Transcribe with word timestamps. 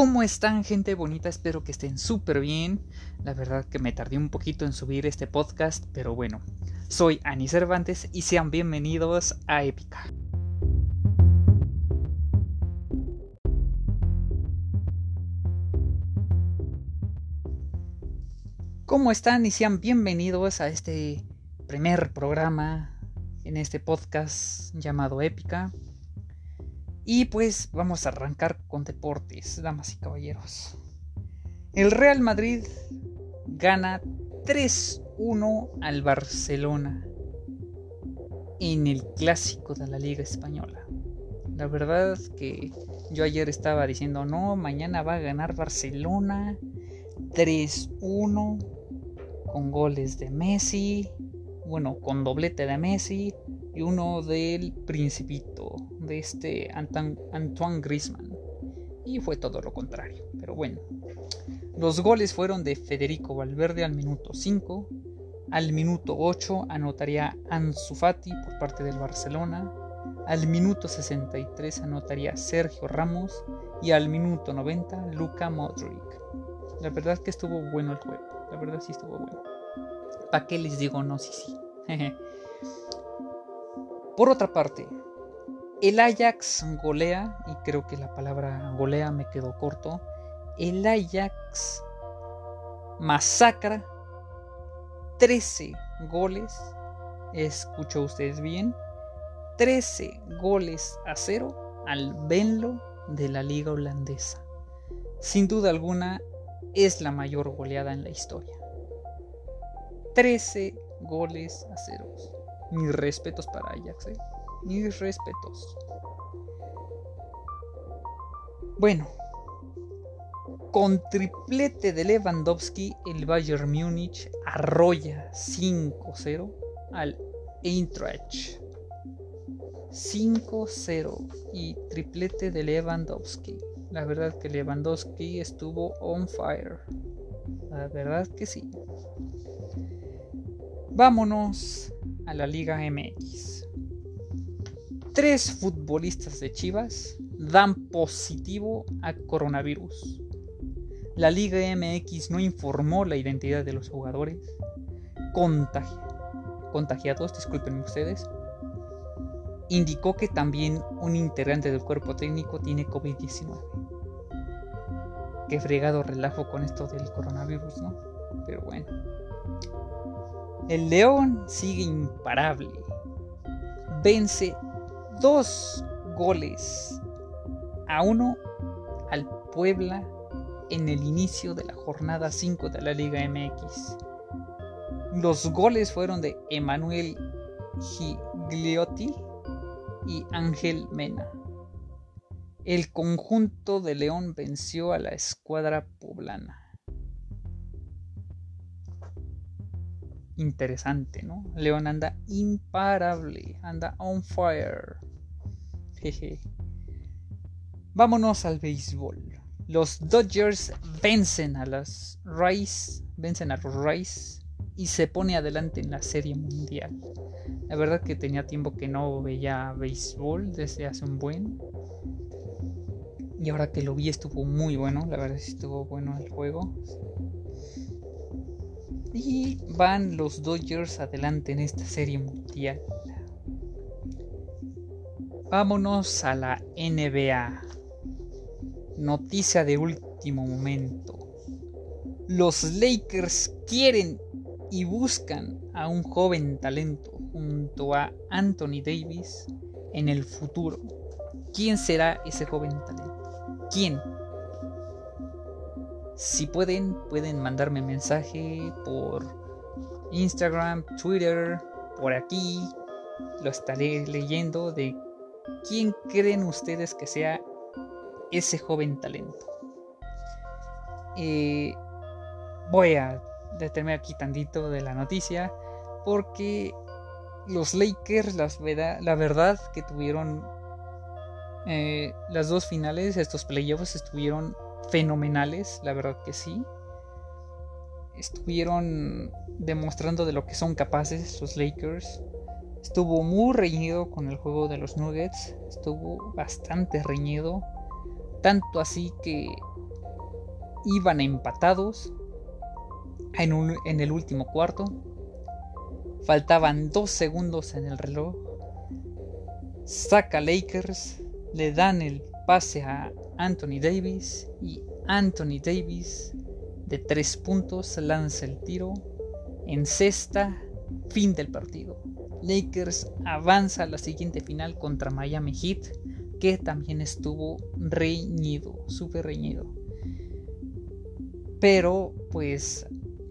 ¿Cómo 0.00 0.22
están 0.22 0.62
gente 0.62 0.94
bonita? 0.94 1.28
Espero 1.28 1.64
que 1.64 1.72
estén 1.72 1.98
súper 1.98 2.38
bien. 2.38 2.80
La 3.24 3.34
verdad 3.34 3.64
que 3.64 3.80
me 3.80 3.90
tardé 3.90 4.16
un 4.16 4.28
poquito 4.28 4.64
en 4.64 4.72
subir 4.72 5.06
este 5.06 5.26
podcast, 5.26 5.86
pero 5.92 6.14
bueno. 6.14 6.40
Soy 6.86 7.18
Ani 7.24 7.48
Cervantes 7.48 8.08
y 8.12 8.22
sean 8.22 8.52
bienvenidos 8.52 9.40
a 9.48 9.64
Épica. 9.64 10.06
¿Cómo 18.86 19.10
están? 19.10 19.46
Y 19.46 19.50
sean 19.50 19.80
bienvenidos 19.80 20.60
a 20.60 20.68
este 20.68 21.24
primer 21.66 22.12
programa 22.12 22.96
en 23.42 23.56
este 23.56 23.80
podcast 23.80 24.72
llamado 24.76 25.20
Épica. 25.22 25.72
Y 27.10 27.24
pues 27.24 27.70
vamos 27.72 28.04
a 28.04 28.10
arrancar 28.10 28.58
con 28.66 28.84
deportes, 28.84 29.62
damas 29.62 29.94
y 29.94 29.96
caballeros. 29.96 30.76
El 31.72 31.90
Real 31.90 32.20
Madrid 32.20 32.64
gana 33.46 34.02
3-1 34.44 35.70
al 35.80 36.02
Barcelona 36.02 37.08
en 38.60 38.86
el 38.86 39.06
clásico 39.16 39.72
de 39.72 39.86
la 39.86 39.98
Liga 39.98 40.22
Española. 40.22 40.84
La 41.56 41.66
verdad 41.66 42.18
que 42.36 42.72
yo 43.10 43.24
ayer 43.24 43.48
estaba 43.48 43.86
diciendo, 43.86 44.26
no, 44.26 44.54
mañana 44.54 45.02
va 45.02 45.14
a 45.14 45.20
ganar 45.20 45.54
Barcelona 45.54 46.58
3-1 47.30 48.58
con 49.50 49.70
goles 49.70 50.18
de 50.18 50.28
Messi, 50.28 51.08
bueno, 51.64 52.00
con 52.00 52.22
doblete 52.22 52.66
de 52.66 52.76
Messi 52.76 53.32
y 53.74 53.80
uno 53.80 54.20
del 54.20 54.74
Principito 54.74 55.76
de 56.08 56.18
este 56.18 56.70
Antoine 56.72 57.80
Grisman. 57.80 58.36
Y 59.04 59.20
fue 59.20 59.36
todo 59.36 59.60
lo 59.60 59.72
contrario. 59.72 60.24
Pero 60.40 60.54
bueno. 60.54 60.80
Los 61.76 62.00
goles 62.00 62.34
fueron 62.34 62.64
de 62.64 62.74
Federico 62.74 63.36
Valverde 63.36 63.84
al 63.84 63.92
minuto 63.92 64.34
5. 64.34 64.88
Al 65.52 65.72
minuto 65.72 66.16
8 66.18 66.66
anotaría 66.68 67.36
Ansu 67.48 67.94
Fati 67.94 68.32
por 68.44 68.58
parte 68.58 68.82
del 68.82 68.98
Barcelona. 68.98 69.72
Al 70.26 70.46
minuto 70.46 70.88
63 70.88 71.82
anotaría 71.82 72.36
Sergio 72.36 72.88
Ramos. 72.88 73.44
Y 73.80 73.92
al 73.92 74.08
minuto 74.08 74.52
90 74.52 75.12
Luka 75.12 75.48
Modric. 75.50 76.20
La 76.80 76.90
verdad 76.90 77.18
que 77.18 77.30
estuvo 77.30 77.60
bueno 77.70 77.92
el 77.92 77.98
juego. 77.98 78.22
La 78.50 78.58
verdad 78.58 78.80
sí 78.80 78.92
estuvo 78.92 79.18
bueno. 79.18 79.42
¿Para 80.30 80.46
qué 80.46 80.58
les 80.58 80.78
digo 80.78 81.02
no? 81.02 81.18
Sí, 81.18 81.30
sí. 81.32 81.56
Por 84.16 84.28
otra 84.30 84.52
parte, 84.52 84.84
el 85.80 86.00
Ajax 86.00 86.64
golea, 86.82 87.38
y 87.46 87.54
creo 87.64 87.86
que 87.86 87.96
la 87.96 88.12
palabra 88.14 88.74
golea 88.76 89.10
me 89.10 89.28
quedó 89.30 89.56
corto. 89.58 90.00
El 90.58 90.86
Ajax 90.86 91.84
masacra 92.98 93.84
13 95.18 95.72
goles. 96.10 96.52
Escuchó 97.32 98.02
ustedes 98.02 98.40
bien. 98.40 98.74
13 99.58 100.20
goles 100.40 100.98
a 101.06 101.14
cero 101.16 101.84
al 101.86 102.14
Benlo 102.26 102.80
de 103.08 103.28
la 103.28 103.42
liga 103.42 103.72
holandesa. 103.72 104.42
Sin 105.20 105.48
duda 105.48 105.70
alguna 105.70 106.20
es 106.74 107.00
la 107.00 107.10
mayor 107.10 107.54
goleada 107.56 107.92
en 107.92 108.04
la 108.04 108.10
historia. 108.10 108.54
13 110.14 110.74
goles 111.00 111.66
a 111.70 111.76
cero. 111.76 112.06
Mis 112.70 112.92
respetos 112.94 113.46
para 113.48 113.70
Ajax. 113.70 114.06
¿eh? 114.06 114.16
Mis 114.62 114.98
respetos. 114.98 115.76
Bueno, 118.78 119.08
con 120.70 121.02
triplete 121.10 121.92
de 121.92 122.04
Lewandowski, 122.04 122.94
el 123.06 123.26
Bayern 123.26 123.70
Múnich 123.72 124.30
arrolla 124.46 125.30
5-0 125.32 126.52
al 126.92 127.18
Eintracht. 127.62 128.60
5-0 129.90 131.50
y 131.52 131.74
triplete 131.90 132.50
de 132.50 132.62
Lewandowski. 132.62 133.56
La 133.90 134.04
verdad 134.04 134.38
que 134.38 134.50
Lewandowski 134.50 135.40
estuvo 135.40 135.94
on 136.00 136.28
fire. 136.28 136.80
La 137.70 137.88
verdad 137.88 138.28
que 138.28 138.46
sí. 138.46 138.70
Vámonos 140.90 141.92
a 142.26 142.34
la 142.34 142.46
Liga 142.46 142.78
MX 142.78 143.57
tres 145.18 145.50
futbolistas 145.50 146.38
de 146.38 146.52
Chivas 146.52 147.16
dan 147.18 147.74
positivo 147.88 148.84
a 149.02 149.12
coronavirus. 149.26 150.22
La 151.16 151.32
Liga 151.32 151.58
MX 151.74 152.30
no 152.30 152.38
informó 152.38 153.04
la 153.04 153.16
identidad 153.16 153.64
de 153.64 153.72
los 153.72 153.88
jugadores 153.88 154.38
contagiados, 156.72 157.34
disculpen 157.34 157.80
ustedes. 157.80 158.30
Indicó 159.68 160.14
que 160.14 160.28
también 160.28 160.80
un 161.00 161.16
integrante 161.16 161.72
del 161.72 161.80
cuerpo 161.80 162.14
técnico 162.14 162.60
tiene 162.60 162.86
COVID-19. 162.86 163.58
Qué 165.48 165.58
fregado 165.58 166.04
relajo 166.04 166.48
con 166.48 166.62
esto 166.62 166.86
del 166.86 167.10
coronavirus, 167.10 167.82
¿no? 167.82 167.92
Pero 168.46 168.60
bueno. 168.60 168.86
El 170.68 170.88
León 170.88 171.42
sigue 171.48 171.82
imparable. 171.82 172.70
Vence 174.04 174.54
dos 175.20 175.84
goles 176.16 177.00
a 177.88 178.02
uno 178.02 178.36
al 179.10 179.28
Puebla 179.52 180.06
en 180.70 180.88
el 180.88 181.02
inicio 181.02 181.54
de 181.54 181.64
la 181.64 181.74
jornada 181.74 182.30
5 182.30 182.68
de 182.68 182.82
la 182.82 182.92
Liga 182.92 183.20
MX. 183.28 183.96
Los 185.14 185.50
goles 185.50 185.92
fueron 185.92 186.20
de 186.20 186.36
Emanuel 186.50 187.16
Gigliotti 187.80 189.14
y 190.06 190.24
Ángel 190.32 190.86
Mena. 190.92 191.26
El 192.64 192.92
conjunto 192.92 193.80
de 193.80 193.94
León 193.94 194.34
venció 194.34 194.92
a 194.92 194.98
la 194.98 195.10
escuadra 195.10 195.86
poblana. 195.98 196.68
Interesante, 200.36 201.22
¿no? 201.22 201.44
León 201.56 201.86
anda 201.86 202.14
imparable, 202.28 203.58
anda 203.62 203.94
on 203.98 204.22
fire. 204.22 204.98
Vámonos 207.94 208.44
al 208.44 208.58
béisbol. 208.58 209.40
Los 209.66 209.98
Dodgers 210.00 210.72
vencen 211.02 211.56
a 211.56 211.66
los 211.66 212.18
Rays, 212.24 213.04
vencen 213.16 213.52
a 213.52 213.56
los 213.56 213.74
Rays 213.74 214.40
y 214.76 214.86
se 214.86 215.08
pone 215.08 215.36
adelante 215.36 215.80
en 215.80 215.90
la 215.90 216.00
Serie 216.00 216.34
Mundial. 216.34 216.98
La 217.68 217.76
verdad 217.76 218.00
que 218.00 218.14
tenía 218.14 218.46
tiempo 218.46 218.76
que 218.76 218.88
no 218.88 219.20
veía 219.22 219.74
béisbol 219.76 220.52
desde 220.52 220.86
hace 220.86 221.04
un 221.04 221.18
buen. 221.18 221.60
Y 223.40 223.50
ahora 223.50 223.70
que 223.70 223.82
lo 223.82 223.94
vi 223.94 224.08
estuvo 224.08 224.44
muy 224.44 224.76
bueno, 224.76 225.00
la 225.00 225.16
verdad 225.16 225.36
estuvo 225.36 225.84
bueno 225.84 226.16
el 226.16 226.28
juego. 226.30 226.74
Y 229.12 229.58
van 229.76 230.16
los 230.16 230.42
Dodgers 230.42 231.00
adelante 231.00 231.52
en 231.52 231.58
esta 231.58 231.84
serie 231.84 232.18
mundial. 232.18 232.80
Vámonos 235.50 236.24
a 236.24 236.34
la 236.34 236.62
NBA. 236.76 237.62
Noticia 238.98 239.64
de 239.64 239.78
último 239.78 240.46
momento. 240.46 241.18
Los 242.26 242.64
Lakers 242.74 243.54
quieren 243.66 244.20
y 244.70 244.84
buscan 244.84 245.58
a 245.72 245.88
un 245.88 246.02
joven 246.02 246.58
talento 246.58 247.12
junto 247.32 247.94
a 247.94 248.12
Anthony 248.28 248.82
Davis 248.84 249.46
en 249.94 250.10
el 250.10 250.24
futuro. 250.24 250.80
¿Quién 251.54 251.78
será 251.78 252.20
ese 252.26 252.44
joven 252.44 252.72
talento? 252.84 253.68
¿Quién? 253.72 253.98
Si 256.14 256.46
pueden, 256.46 256.94
pueden 257.08 257.40
mandarme 257.40 257.80
mensaje 257.80 258.70
por 258.84 259.24
Instagram, 260.12 260.84
Twitter, 261.00 261.58
por 261.98 262.12
aquí. 262.12 262.60
Lo 263.42 263.48
estaré 263.48 264.06
leyendo 264.06 264.72
de 264.72 264.94
¿Quién 265.68 265.94
creen 266.08 266.44
ustedes 266.44 266.94
que 266.94 267.06
sea 267.06 267.40
ese 268.30 268.58
joven 268.58 269.00
talento? 269.00 269.46
Eh, 271.16 271.74
voy 272.70 272.94
a 272.94 273.22
detenerme 273.58 273.94
aquí 273.94 274.14
tantito 274.14 274.70
de 274.70 274.80
la 274.80 274.94
noticia 274.94 275.52
porque 276.04 276.72
los 277.46 277.74
Lakers, 277.74 278.34
la 278.34 279.14
verdad 279.14 279.58
que 279.72 279.82
tuvieron 279.82 280.44
eh, 281.66 282.14
las 282.30 282.48
dos 282.48 282.66
finales, 282.66 283.16
estos 283.16 283.44
playoffs 283.44 283.94
estuvieron 283.94 284.56
fenomenales, 284.90 285.80
la 285.82 285.92
verdad 285.92 286.16
que 286.24 286.32
sí. 286.32 286.64
Estuvieron 288.16 289.30
demostrando 289.58 290.24
de 290.24 290.32
lo 290.32 290.46
que 290.46 290.54
son 290.54 290.74
capaces 290.74 291.40
los 291.40 291.56
Lakers. 291.56 292.22
Estuvo 292.82 293.22
muy 293.22 293.54
reñido 293.54 294.10
con 294.10 294.28
el 294.28 294.36
juego 294.36 294.68
de 294.68 294.78
los 294.78 294.96
Nuggets. 294.96 295.54
Estuvo 295.68 296.32
bastante 296.34 297.02
reñido. 297.02 297.62
Tanto 298.42 298.80
así 298.80 299.12
que 299.22 299.48
iban 300.84 301.20
empatados 301.20 302.12
en, 303.34 304.00
el 304.00 304.12
último 304.12 304.46
cuarto. 304.46 304.84
Faltaban 306.24 306.90
dos 306.90 307.10
segundos 307.10 307.74
en 307.74 307.86
el 307.86 307.98
reloj. 307.98 308.34
Saca 309.84 310.40
Lakers, 310.40 311.22
le 311.54 311.72
dan 311.72 312.02
el 312.02 312.22
pase 312.46 312.82
a 312.82 313.12
Anthony 313.38 313.80
Davis 313.80 314.48
y 314.60 314.82
Anthony 315.06 315.60
Davis 315.62 316.32
de 316.86 316.98
tres 316.98 317.36
puntos 317.36 317.96
lanza 317.98 318.46
el 318.46 318.58
tiro 318.60 318.94
en 319.66 319.84
cesta, 319.86 320.60
fin 321.10 321.34
del 321.34 321.48
partido. 321.48 321.98
Lakers 322.42 323.10
avanza 323.24 323.84
a 323.84 323.86
la 323.86 323.98
siguiente 323.98 324.40
final 324.40 324.78
contra 324.78 325.10
Miami 325.10 325.52
Heat, 325.54 325.88
que 326.40 326.58
también 326.58 327.00
estuvo 327.00 327.56
reñido, 327.76 328.84
súper 328.86 329.24
reñido. 329.26 329.66
Pero, 331.60 332.14
pues, 332.30 332.86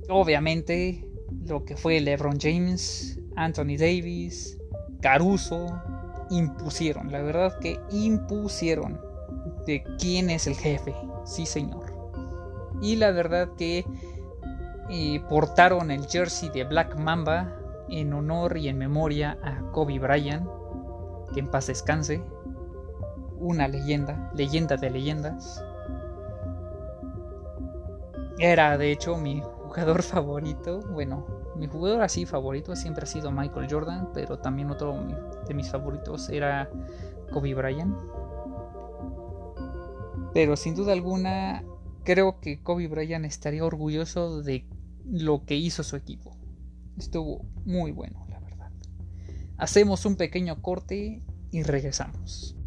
obviamente, 0.10 1.08
lo 1.46 1.64
que 1.64 1.78
fue 1.78 2.02
LeBron 2.02 2.38
James, 2.40 3.20
Anthony 3.36 3.78
Davis, 3.78 4.58
Caruso, 5.02 5.68
impusieron, 6.30 7.12
la 7.12 7.22
verdad 7.22 7.58
que 7.60 7.80
impusieron 7.92 9.00
de 9.66 9.84
quién 10.00 10.30
es 10.30 10.48
el 10.48 10.56
jefe, 10.56 10.94
sí 11.26 11.46
señor. 11.46 11.96
Y 12.82 12.98
la 12.98 13.12
verdad 13.12 13.50
que 13.58 13.86
eh, 14.90 15.22
portaron 15.30 15.92
el 15.92 16.06
jersey 16.08 16.50
de 16.50 16.64
Black 16.64 16.98
Mamba 16.98 17.54
en 17.90 18.14
honor 18.14 18.58
y 18.58 18.68
en 18.68 18.78
memoria 18.78 19.38
a 19.44 19.62
Kobe 19.72 20.00
Bryant, 20.00 20.48
que 21.34 21.40
en 21.40 21.50
paz 21.50 21.68
descanse, 21.68 22.22
una 23.40 23.68
leyenda, 23.68 24.32
leyenda 24.36 24.78
de 24.78 24.90
leyendas. 24.90 25.64
Era 28.40 28.78
de 28.78 28.92
hecho 28.92 29.18
mi 29.18 29.42
jugador 29.42 30.04
favorito, 30.04 30.82
bueno, 30.92 31.26
mi 31.56 31.68
jugador 31.68 32.02
así 32.04 32.26
favorito 32.26 32.76
siempre 32.76 33.04
ha 33.04 33.08
sido 33.08 33.32
Michael 33.32 33.68
Jordan, 33.70 34.10
pero 34.14 34.38
también 34.40 34.70
otro 34.70 34.96
de 35.48 35.54
mis 35.54 35.70
favoritos 35.72 36.30
era 36.30 36.70
Kobe 37.32 37.54
Bryant. 37.54 37.96
Pero 40.34 40.56
sin 40.56 40.76
duda 40.76 40.94
alguna, 40.94 41.64
creo 42.04 42.40
que 42.40 42.62
Kobe 42.62 42.88
Bryant 42.88 43.26
estaría 43.26 43.66
orgulloso 43.66 44.44
de 44.44 44.68
lo 45.10 45.46
que 45.46 45.56
hizo 45.56 45.84
su 45.84 45.96
equipo. 45.96 46.37
Estuvo 46.98 47.46
muy 47.66 47.92
bueno, 47.92 48.26
la 48.30 48.40
verdad. 48.40 48.72
Hacemos 49.58 50.06
un 50.06 50.16
pequeño 50.16 50.62
corte 50.62 51.24
y 51.52 51.64
regresamos. 51.64 52.58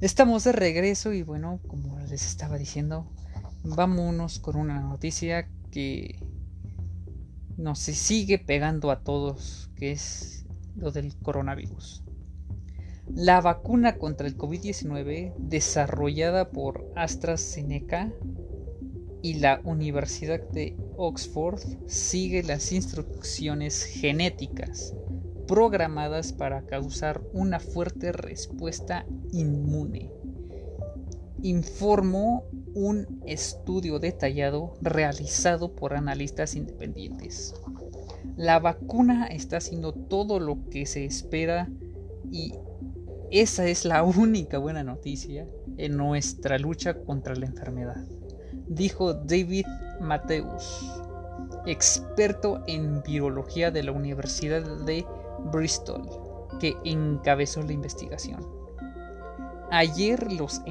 Estamos 0.00 0.44
de 0.44 0.52
regreso 0.52 1.12
y 1.12 1.22
bueno, 1.22 1.60
como 1.66 1.98
les 1.98 2.24
estaba 2.24 2.56
diciendo, 2.56 3.10
vámonos 3.64 4.38
con 4.38 4.54
una 4.54 4.80
noticia 4.80 5.48
que 5.72 6.20
nos 7.58 7.80
sigue 7.80 8.38
pegando 8.38 8.90
a 8.90 9.00
todos, 9.00 9.70
que 9.76 9.90
es 9.92 10.46
lo 10.76 10.92
del 10.92 11.14
coronavirus. 11.16 12.04
La 13.14 13.40
vacuna 13.40 13.96
contra 13.96 14.26
el 14.26 14.36
COVID-19 14.36 15.34
desarrollada 15.38 16.50
por 16.50 16.90
AstraZeneca 16.94 18.12
y 19.22 19.34
la 19.34 19.60
Universidad 19.64 20.40
de 20.50 20.76
Oxford 20.96 21.60
sigue 21.86 22.42
las 22.44 22.70
instrucciones 22.70 23.82
genéticas 23.82 24.94
programadas 25.48 26.32
para 26.32 26.66
causar 26.66 27.22
una 27.32 27.58
fuerte 27.58 28.12
respuesta 28.12 29.06
inmune. 29.32 30.17
Informó 31.42 32.44
un 32.74 33.22
estudio 33.26 33.98
detallado 33.98 34.74
realizado 34.80 35.74
por 35.74 35.94
analistas 35.94 36.54
independientes. 36.54 37.54
La 38.36 38.58
vacuna 38.58 39.26
está 39.26 39.58
haciendo 39.58 39.92
todo 39.92 40.40
lo 40.40 40.58
que 40.70 40.86
se 40.86 41.04
espera 41.04 41.68
y 42.30 42.54
esa 43.30 43.66
es 43.66 43.84
la 43.84 44.02
única 44.02 44.58
buena 44.58 44.82
noticia 44.82 45.46
en 45.76 45.96
nuestra 45.96 46.58
lucha 46.58 46.94
contra 46.94 47.34
la 47.34 47.46
enfermedad, 47.46 48.04
dijo 48.68 49.12
David 49.12 49.66
Mateus, 50.00 50.90
experto 51.66 52.62
en 52.66 53.02
biología 53.02 53.70
de 53.70 53.82
la 53.82 53.92
Universidad 53.92 54.62
de 54.84 55.04
Bristol, 55.52 56.08
que 56.58 56.74
encabezó 56.84 57.62
la 57.62 57.72
investigación. 57.72 58.57
Ayer 59.70 60.32
los, 60.32 60.62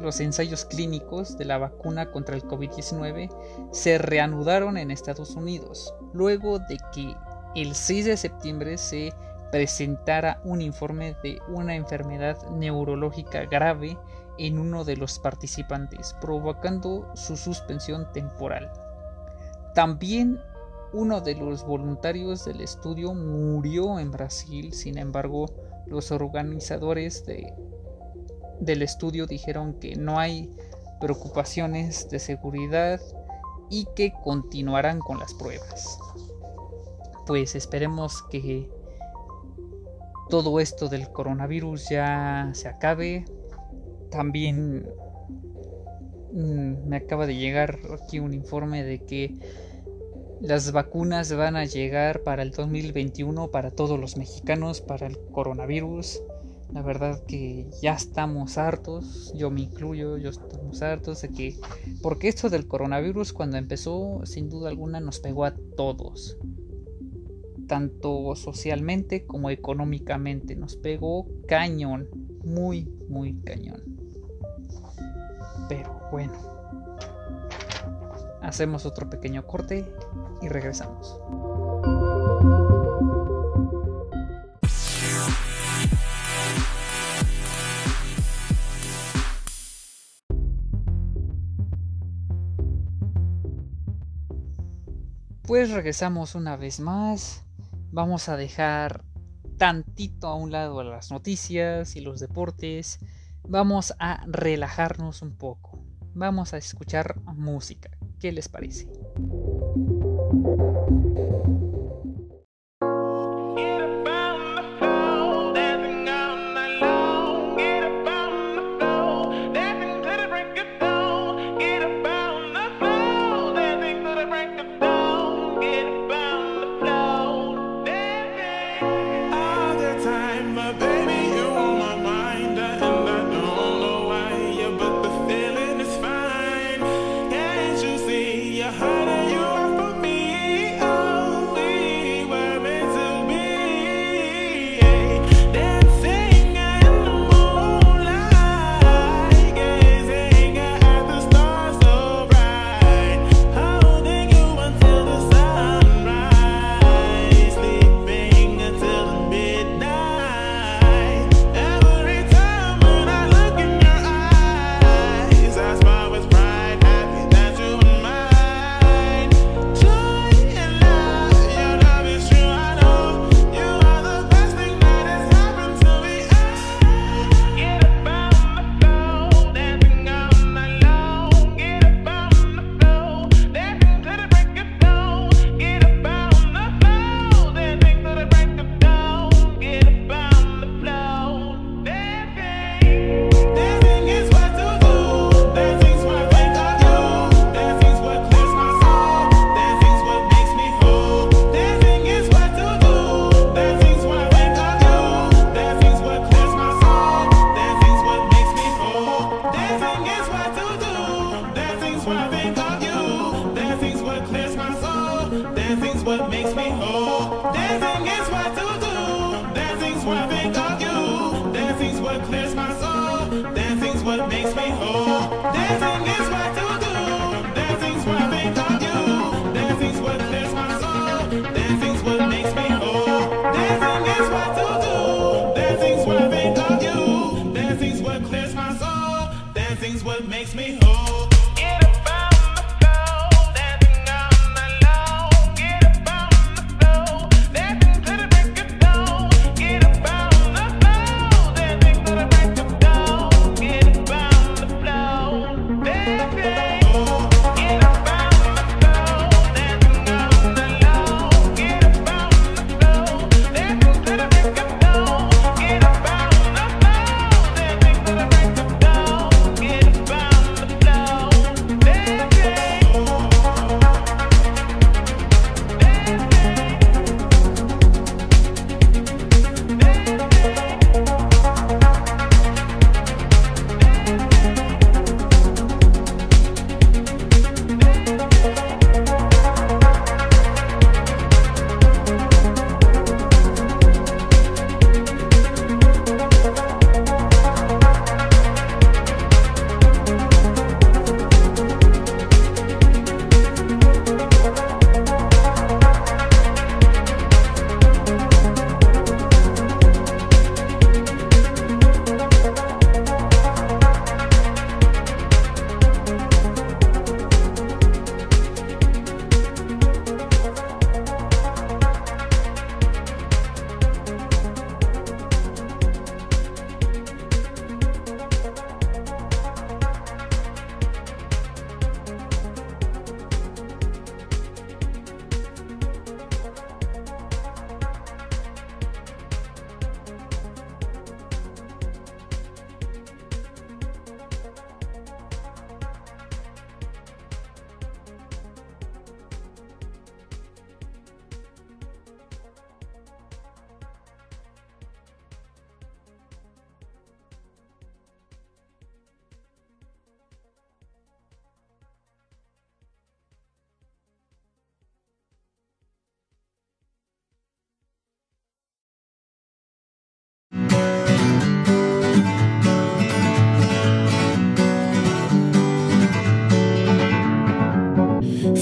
los 0.00 0.20
ensayos 0.20 0.64
clínicos 0.64 1.36
de 1.36 1.44
la 1.44 1.58
vacuna 1.58 2.10
contra 2.10 2.34
el 2.34 2.44
COVID-19 2.44 3.30
se 3.72 3.98
reanudaron 3.98 4.78
en 4.78 4.90
Estados 4.90 5.36
Unidos, 5.36 5.94
luego 6.14 6.58
de 6.58 6.78
que 6.94 7.14
el 7.54 7.74
6 7.74 8.06
de 8.06 8.16
septiembre 8.16 8.78
se 8.78 9.12
presentara 9.52 10.40
un 10.44 10.62
informe 10.62 11.14
de 11.22 11.40
una 11.48 11.74
enfermedad 11.74 12.38
neurológica 12.50 13.44
grave 13.44 13.98
en 14.38 14.58
uno 14.58 14.84
de 14.84 14.96
los 14.96 15.18
participantes, 15.18 16.14
provocando 16.20 17.10
su 17.14 17.36
suspensión 17.36 18.10
temporal. 18.12 18.70
También 19.74 20.40
uno 20.92 21.20
de 21.20 21.34
los 21.34 21.64
voluntarios 21.66 22.46
del 22.46 22.62
estudio 22.62 23.12
murió 23.12 23.98
en 23.98 24.10
Brasil, 24.10 24.72
sin 24.72 24.96
embargo, 24.96 25.46
los 25.86 26.10
organizadores 26.10 27.24
de 27.26 27.54
del 28.60 28.82
estudio 28.82 29.26
dijeron 29.26 29.74
que 29.74 29.96
no 29.96 30.18
hay 30.18 30.50
preocupaciones 31.00 32.08
de 32.08 32.18
seguridad 32.18 33.00
y 33.70 33.86
que 33.94 34.12
continuarán 34.24 35.00
con 35.00 35.18
las 35.18 35.34
pruebas. 35.34 35.98
Pues 37.26 37.54
esperemos 37.54 38.22
que 38.30 38.70
todo 40.28 40.60
esto 40.60 40.88
del 40.88 41.10
coronavirus 41.10 41.88
ya 41.88 42.50
se 42.52 42.68
acabe. 42.68 43.24
También 44.10 44.88
mm, 46.32 46.88
me 46.88 46.96
acaba 46.96 47.26
de 47.26 47.36
llegar 47.36 47.78
aquí 47.92 48.20
un 48.20 48.32
informe 48.32 48.84
de 48.84 49.00
que 49.00 49.34
las 50.40 50.70
vacunas 50.72 51.32
van 51.34 51.56
a 51.56 51.64
llegar 51.64 52.22
para 52.22 52.42
el 52.42 52.50
2021 52.50 53.50
para 53.50 53.70
todos 53.70 53.98
los 53.98 54.16
mexicanos 54.16 54.80
para 54.80 55.06
el 55.06 55.18
coronavirus. 55.32 56.22
La 56.72 56.82
verdad 56.82 57.22
que 57.26 57.70
ya 57.80 57.94
estamos 57.94 58.58
hartos, 58.58 59.32
yo 59.36 59.50
me 59.50 59.62
incluyo, 59.62 60.16
yo 60.18 60.30
estamos 60.30 60.82
hartos 60.82 61.22
de 61.22 61.28
que... 61.28 61.56
Porque 62.02 62.28
esto 62.28 62.50
del 62.50 62.66
coronavirus 62.66 63.32
cuando 63.32 63.56
empezó, 63.56 64.20
sin 64.24 64.48
duda 64.48 64.68
alguna, 64.68 65.00
nos 65.00 65.20
pegó 65.20 65.44
a 65.44 65.54
todos. 65.76 66.36
Tanto 67.68 68.34
socialmente 68.34 69.26
como 69.26 69.50
económicamente. 69.50 70.56
Nos 70.56 70.76
pegó 70.76 71.26
cañón. 71.46 72.08
Muy, 72.44 72.88
muy 73.08 73.34
cañón. 73.40 73.82
Pero 75.68 76.00
bueno. 76.10 76.34
Hacemos 78.42 78.86
otro 78.86 79.08
pequeño 79.08 79.46
corte 79.46 79.84
y 80.42 80.48
regresamos. 80.48 81.18
Pues 95.46 95.70
regresamos 95.70 96.34
una 96.34 96.56
vez 96.56 96.80
más. 96.80 97.44
Vamos 97.92 98.28
a 98.28 98.36
dejar 98.36 99.04
tantito 99.58 100.26
a 100.26 100.34
un 100.34 100.50
lado 100.50 100.82
las 100.82 101.12
noticias 101.12 101.94
y 101.94 102.00
los 102.00 102.18
deportes. 102.18 102.98
Vamos 103.48 103.94
a 104.00 104.24
relajarnos 104.26 105.22
un 105.22 105.36
poco. 105.36 105.84
Vamos 106.14 106.52
a 106.52 106.56
escuchar 106.56 107.20
música. 107.26 107.90
¿Qué 108.18 108.32
les 108.32 108.48
parece? 108.48 108.88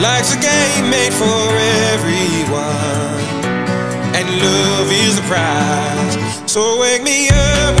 Life's 0.00 0.34
a 0.34 0.40
game 0.40 0.88
made 0.88 1.12
for 1.12 1.56
everyone 1.92 3.20
and 4.16 4.28
love 4.40 4.90
is 4.90 5.16
the 5.16 5.22
prize. 5.28 6.50
So 6.50 6.80
wake 6.80 7.02
me 7.02 7.28
up 7.28 7.80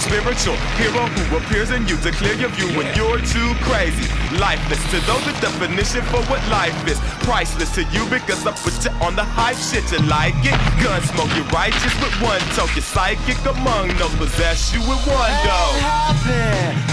spiritual. 0.00 0.56
Hero 0.80 1.06
who 1.06 1.36
appears 1.36 1.70
in 1.70 1.86
you 1.86 1.96
to 1.98 2.10
clear 2.12 2.34
your 2.34 2.50
view 2.50 2.68
when 2.76 2.88
you're 2.96 3.20
too 3.20 3.50
crazy. 3.62 4.08
Lifeless 4.38 4.82
to 4.90 4.98
those, 5.06 5.24
the 5.24 5.32
definition 5.40 6.02
for 6.10 6.22
what 6.30 6.40
life 6.48 6.74
is. 6.88 6.98
Priceless 7.24 7.74
to 7.74 7.84
you 7.94 8.04
because 8.08 8.46
I 8.46 8.52
put 8.52 8.74
you 8.84 8.90
on 9.04 9.14
the 9.14 9.24
hype 9.24 9.56
shit. 9.56 9.84
You 9.92 10.00
like 10.08 10.34
it? 10.42 10.56
Gun 10.82 11.00
smoke, 11.02 11.30
you 11.36 11.44
righteous 11.52 11.94
with 12.00 12.14
one 12.22 12.40
toke. 12.56 12.74
You're 12.74 12.82
psychic 12.82 13.38
among 13.44 13.88
those 13.98 14.14
possess 14.16 14.72
you 14.72 14.80
with 14.80 15.02
one 15.06 15.30
happy. 15.80 16.89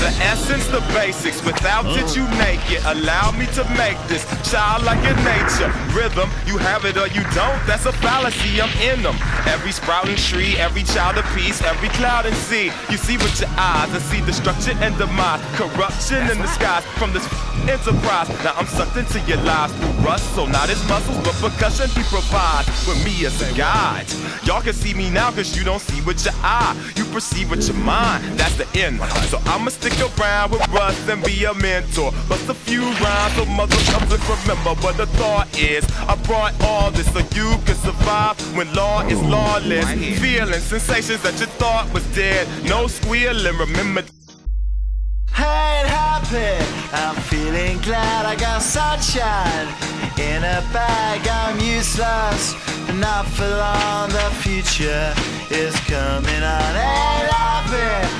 The 0.00 0.08
essence, 0.24 0.66
the 0.68 0.80
basics. 0.96 1.44
Without 1.44 1.84
it, 1.84 2.08
mm. 2.08 2.16
you 2.16 2.24
naked. 2.40 2.80
Allow 2.86 3.32
me 3.32 3.44
to 3.52 3.62
make 3.76 4.00
this 4.08 4.24
childlike 4.50 5.04
in 5.04 5.16
nature. 5.28 5.68
Rhythm, 5.92 6.28
you 6.46 6.56
have 6.56 6.86
it 6.86 6.96
or 6.96 7.06
you 7.08 7.22
don't. 7.36 7.60
That's 7.68 7.84
a 7.84 7.92
fallacy. 7.92 8.62
I'm 8.62 8.72
in 8.80 9.02
them. 9.02 9.16
Every 9.46 9.72
sprouting 9.72 10.16
tree, 10.16 10.56
every 10.56 10.84
child 10.84 11.18
of 11.18 11.26
peace, 11.36 11.60
every 11.62 11.90
cloud 11.90 12.24
and 12.24 12.34
sea. 12.34 12.72
You 12.88 12.96
see 12.96 13.18
with 13.18 13.38
your 13.40 13.50
eyes 13.58 13.92
and 13.92 14.02
see 14.04 14.24
destruction 14.24 14.78
and 14.78 14.96
demise. 14.96 15.44
Corruption 15.60 16.22
in 16.30 16.38
the 16.38 16.48
skies 16.48 16.84
from 16.96 17.12
this 17.12 17.26
enterprise. 17.68 18.28
Now 18.42 18.54
I'm 18.56 18.66
sucked 18.66 18.96
into 18.96 19.20
your 19.28 19.42
lives 19.44 19.74
through 19.74 19.92
rust, 20.00 20.24
so 20.34 20.46
not 20.46 20.70
as 20.70 20.80
muscles, 20.88 21.18
but 21.24 21.34
percussion 21.44 21.88
he 21.90 22.02
provides 22.08 22.68
with 22.86 23.04
me 23.04 23.26
as 23.26 23.36
a 23.42 23.52
guide. 23.54 24.06
Y'all 24.44 24.62
can 24.62 24.72
see 24.72 24.94
me 24.94 25.10
now 25.10 25.30
cause 25.30 25.56
you 25.56 25.64
don't 25.64 25.80
see 25.80 26.00
with 26.02 26.24
your 26.24 26.34
eye. 26.42 26.74
You 26.96 27.04
perceive 27.06 27.50
with 27.50 27.66
your 27.68 27.76
mind. 27.76 28.24
That's 28.38 28.56
the 28.56 28.66
end. 28.78 29.00
So 29.28 29.38
I'ma 29.46 29.70
stick 29.70 29.89
around 29.98 30.52
with 30.52 30.66
Russ 30.68 31.08
and 31.08 31.22
be 31.24 31.44
a 31.44 31.54
mentor. 31.54 32.12
Bust 32.28 32.48
a 32.48 32.54
few 32.54 32.82
rhymes 32.82 33.34
so 33.34 33.44
motherfuckers 33.44 34.22
remember 34.28 34.74
what 34.82 34.96
the 34.96 35.06
thought 35.18 35.48
is. 35.58 35.84
I 36.08 36.16
brought 36.26 36.54
all 36.62 36.90
this 36.90 37.12
so 37.12 37.20
you 37.34 37.56
can 37.64 37.76
survive 37.76 38.36
when 38.56 38.72
law 38.74 39.02
is 39.06 39.20
lawless. 39.22 39.90
Feeling 40.20 40.60
sensations 40.60 41.22
that 41.22 41.38
you 41.40 41.46
thought 41.46 41.92
was 41.92 42.04
dead. 42.14 42.46
No 42.64 42.86
squealing, 42.86 43.56
remember 43.56 44.02
I 45.36 45.80
ain't 45.80 45.88
happy. 45.88 46.64
I'm 46.92 47.16
feeling 47.22 47.78
glad 47.82 48.26
I 48.26 48.36
got 48.36 48.62
sunshine 48.62 49.68
in 50.18 50.42
a 50.42 50.60
bag. 50.72 51.26
I'm 51.26 51.58
useless, 51.60 52.54
but 52.86 52.96
not 52.96 53.26
for 53.26 53.48
long. 53.48 54.10
The 54.10 54.30
future 54.42 55.14
is 55.50 55.74
coming 55.80 56.42
on. 56.42 56.76
Ain't 56.76 57.30
happy. 57.32 58.19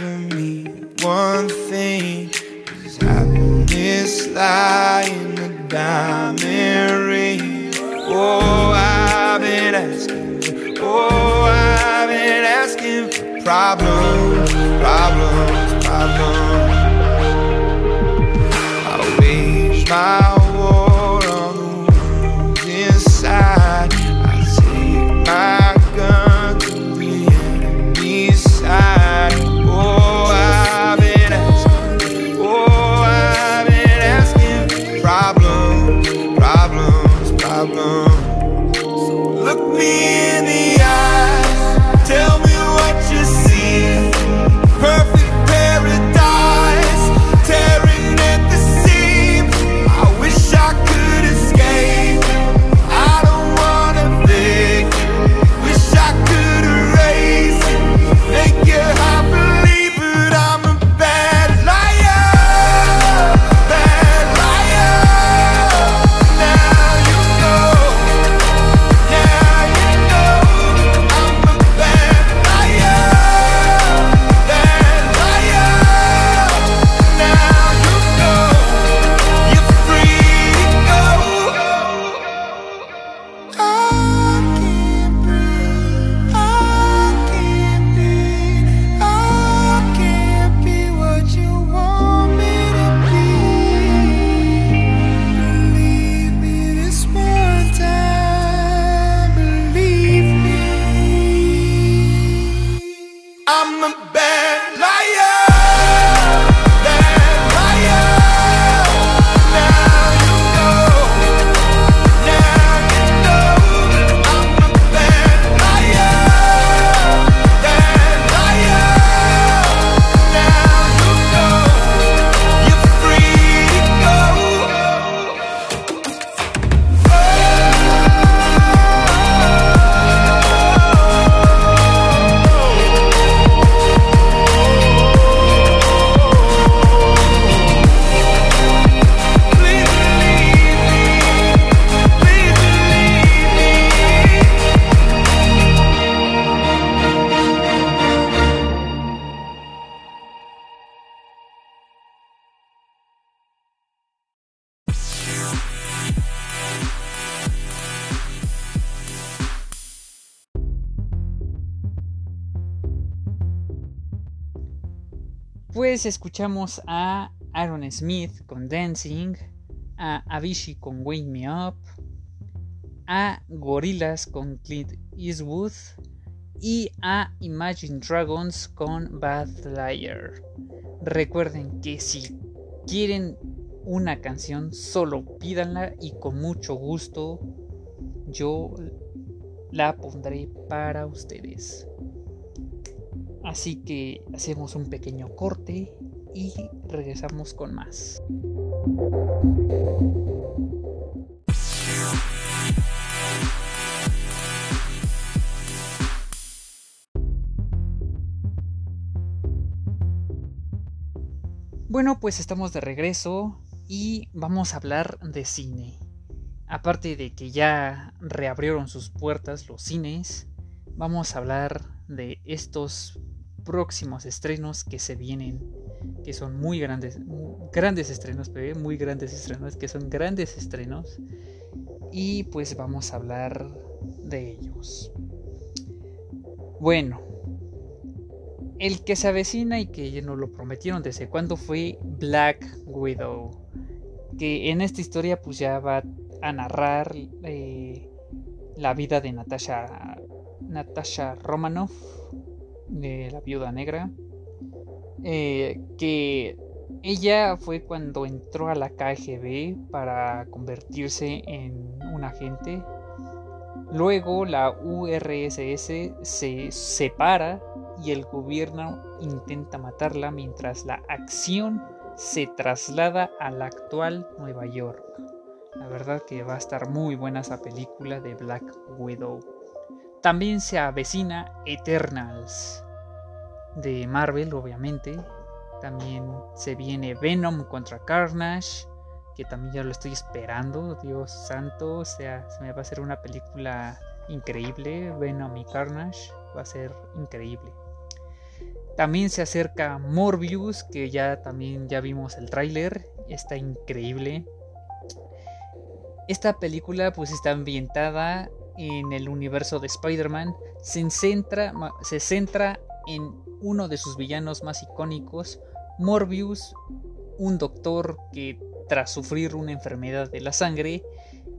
telling 0.00 0.28
me 0.30 0.64
one 1.02 1.48
thing. 1.48 2.30
Cause 2.64 2.96
happiness 2.96 4.28
lies 4.28 5.08
in 5.08 5.38
a 5.38 5.68
diamond 5.68 7.06
ring. 7.06 7.70
Oh, 8.08 8.72
I've 8.74 9.40
been 9.42 9.74
asking 9.74 10.78
Oh, 10.80 11.42
I've 11.44 12.08
been 12.08 12.44
asking 12.44 13.10
for 13.10 13.42
problems 13.44 14.50
Problems, 14.80 15.84
problems. 15.84 16.72
I 18.86 19.16
wage 19.20 19.88
my 19.88 20.39
Pues 165.72 166.04
escuchamos 166.04 166.82
a 166.88 167.30
Aaron 167.52 167.88
Smith 167.92 168.44
con 168.46 168.68
Dancing, 168.68 169.36
a 169.96 170.24
Avicii 170.26 170.74
con 170.74 171.06
Wake 171.06 171.26
Me 171.26 171.48
Up, 171.48 171.76
a 173.06 173.40
Gorillaz 173.48 174.26
con 174.26 174.56
Clint 174.56 174.94
Eastwood 175.16 175.70
y 176.60 176.90
a 177.02 177.32
Imagine 177.38 178.00
Dragons 178.00 178.66
con 178.66 179.20
Bad 179.20 179.64
Liar. 179.64 180.42
Recuerden 181.02 181.80
que 181.80 182.00
si 182.00 182.36
quieren 182.88 183.38
una 183.84 184.20
canción, 184.20 184.74
solo 184.74 185.38
pídanla 185.38 185.94
y 186.00 186.18
con 186.18 186.40
mucho 186.40 186.74
gusto 186.74 187.38
yo 188.26 188.74
la 189.70 189.96
pondré 189.96 190.48
para 190.68 191.06
ustedes. 191.06 191.86
Así 193.44 193.76
que 193.76 194.24
hacemos 194.34 194.74
un 194.74 194.90
pequeño 194.90 195.34
corte 195.34 195.94
y 196.34 196.52
regresamos 196.88 197.54
con 197.54 197.74
más. 197.74 198.22
Bueno, 211.88 212.20
pues 212.20 212.38
estamos 212.38 212.72
de 212.72 212.80
regreso 212.80 213.60
y 213.88 214.28
vamos 214.32 214.72
a 214.72 214.76
hablar 214.76 215.18
de 215.18 215.44
cine. 215.44 215.98
Aparte 216.68 217.16
de 217.16 217.34
que 217.34 217.50
ya 217.50 218.14
reabrieron 218.20 218.86
sus 218.86 219.10
puertas 219.10 219.68
los 219.68 219.82
cines, 219.82 220.46
vamos 220.94 221.34
a 221.34 221.38
hablar 221.38 221.84
de 222.06 222.40
estos 222.44 223.18
próximos 223.62 224.26
estrenos 224.26 224.84
que 224.84 224.98
se 224.98 225.16
vienen, 225.16 225.60
que 226.24 226.32
son 226.32 226.58
muy 226.58 226.80
grandes, 226.80 227.18
grandes 227.72 228.10
estrenos, 228.10 228.52
bebé, 228.52 228.74
muy 228.74 228.96
grandes 228.96 229.32
estrenos, 229.32 229.76
que 229.76 229.88
son 229.88 230.10
grandes 230.10 230.56
estrenos. 230.56 231.18
Y 232.12 232.44
pues 232.44 232.76
vamos 232.76 233.12
a 233.12 233.16
hablar 233.16 233.70
de 234.24 234.50
ellos. 234.52 235.12
Bueno, 236.80 237.20
el 238.80 239.04
que 239.04 239.14
se 239.14 239.28
avecina 239.28 239.78
y 239.78 239.86
que 239.86 240.22
nos 240.22 240.38
lo 240.38 240.50
prometieron 240.50 241.02
desde 241.02 241.28
cuando 241.28 241.56
fue 241.56 241.98
Black 242.02 242.66
Widow. 242.86 243.50
Que 244.38 244.70
en 244.70 244.80
esta 244.80 245.02
historia 245.02 245.40
pues 245.40 245.58
ya 245.58 245.78
va 245.80 246.02
a 246.40 246.52
narrar 246.52 247.14
eh, 247.42 248.08
la 248.76 248.94
vida 248.94 249.20
de 249.20 249.32
Natasha, 249.32 250.16
Natasha 250.62 251.34
Romanoff, 251.34 251.92
de 252.90 253.30
la 253.30 253.40
viuda 253.40 253.72
negra. 253.72 254.10
eh, 255.22 255.80
que 255.98 256.56
ella 257.02 257.56
fue 257.56 257.82
cuando 257.82 258.26
entró 258.26 258.68
a 258.68 258.74
la 258.74 258.90
KGB 258.90 259.90
para 259.90 260.46
convertirse 260.50 261.42
en 261.46 261.74
un 262.12 262.24
agente. 262.24 262.82
Luego 263.92 264.44
la 264.44 264.70
URSS 264.70 266.12
se 266.22 266.70
separa 266.70 267.60
y 268.02 268.12
el 268.12 268.24
gobierno 268.24 269.02
intenta 269.20 269.78
matarla 269.78 270.30
mientras 270.30 270.86
la 270.86 271.02
acción 271.08 271.82
se 272.16 272.46
traslada 272.46 273.30
a 273.40 273.50
la 273.50 273.66
actual 273.66 274.28
Nueva 274.38 274.66
York. 274.66 275.02
La 275.74 275.88
verdad 275.88 276.22
que 276.26 276.42
va 276.42 276.54
a 276.54 276.58
estar 276.58 276.90
muy 276.90 277.14
buena 277.16 277.40
esa 277.40 277.60
película 277.60 278.20
de 278.20 278.34
Black 278.34 278.64
Widow. 278.98 279.40
También 280.22 280.60
se 280.60 280.78
avecina 280.78 281.50
Eternals 281.64 282.84
de 283.76 284.06
Marvel, 284.06 284.52
obviamente. 284.52 285.18
También 285.80 286.30
se 286.54 286.74
viene 286.74 287.14
Venom 287.14 287.64
contra 287.64 288.04
Carnage, 288.04 288.86
que 289.34 289.44
también 289.46 289.74
ya 289.74 289.82
lo 289.82 289.90
estoy 289.90 290.12
esperando. 290.12 290.96
Dios 290.96 291.30
santo, 291.30 291.98
o 291.98 292.04
sea, 292.04 292.48
se 292.50 292.60
me 292.60 292.72
va 292.72 292.78
a 292.78 292.80
hacer 292.82 293.00
una 293.00 293.22
película 293.22 293.98
increíble. 294.28 295.10
Venom 295.18 295.56
y 295.56 295.64
Carnage 295.64 296.32
va 296.54 296.62
a 296.62 296.66
ser 296.66 296.94
increíble. 297.16 297.72
También 298.98 299.30
se 299.30 299.40
acerca 299.40 299.96
Morbius, 299.96 300.84
que 300.84 301.08
ya 301.08 301.40
también 301.40 301.88
ya 301.88 302.02
vimos 302.02 302.36
el 302.36 302.50
tráiler, 302.50 303.08
está 303.28 303.56
increíble. 303.56 304.44
Esta 306.28 306.58
película 306.58 307.10
pues 307.12 307.30
está 307.30 307.52
ambientada 307.52 308.50
en 308.80 309.12
el 309.12 309.28
universo 309.28 309.78
de 309.78 309.88
Spider-Man, 309.88 310.54
se 310.80 311.08
centra, 311.10 311.74
se 312.02 312.18
centra 312.18 312.80
en 313.06 313.30
uno 313.60 313.88
de 313.88 313.98
sus 313.98 314.16
villanos 314.16 314.64
más 314.64 314.82
icónicos, 314.82 315.60
Morbius, 315.98 316.74
un 317.36 317.58
doctor 317.58 318.16
que 318.32 318.58
tras 318.88 319.10
sufrir 319.12 319.54
una 319.54 319.72
enfermedad 319.72 320.30
de 320.30 320.40
la 320.40 320.52
sangre, 320.52 321.04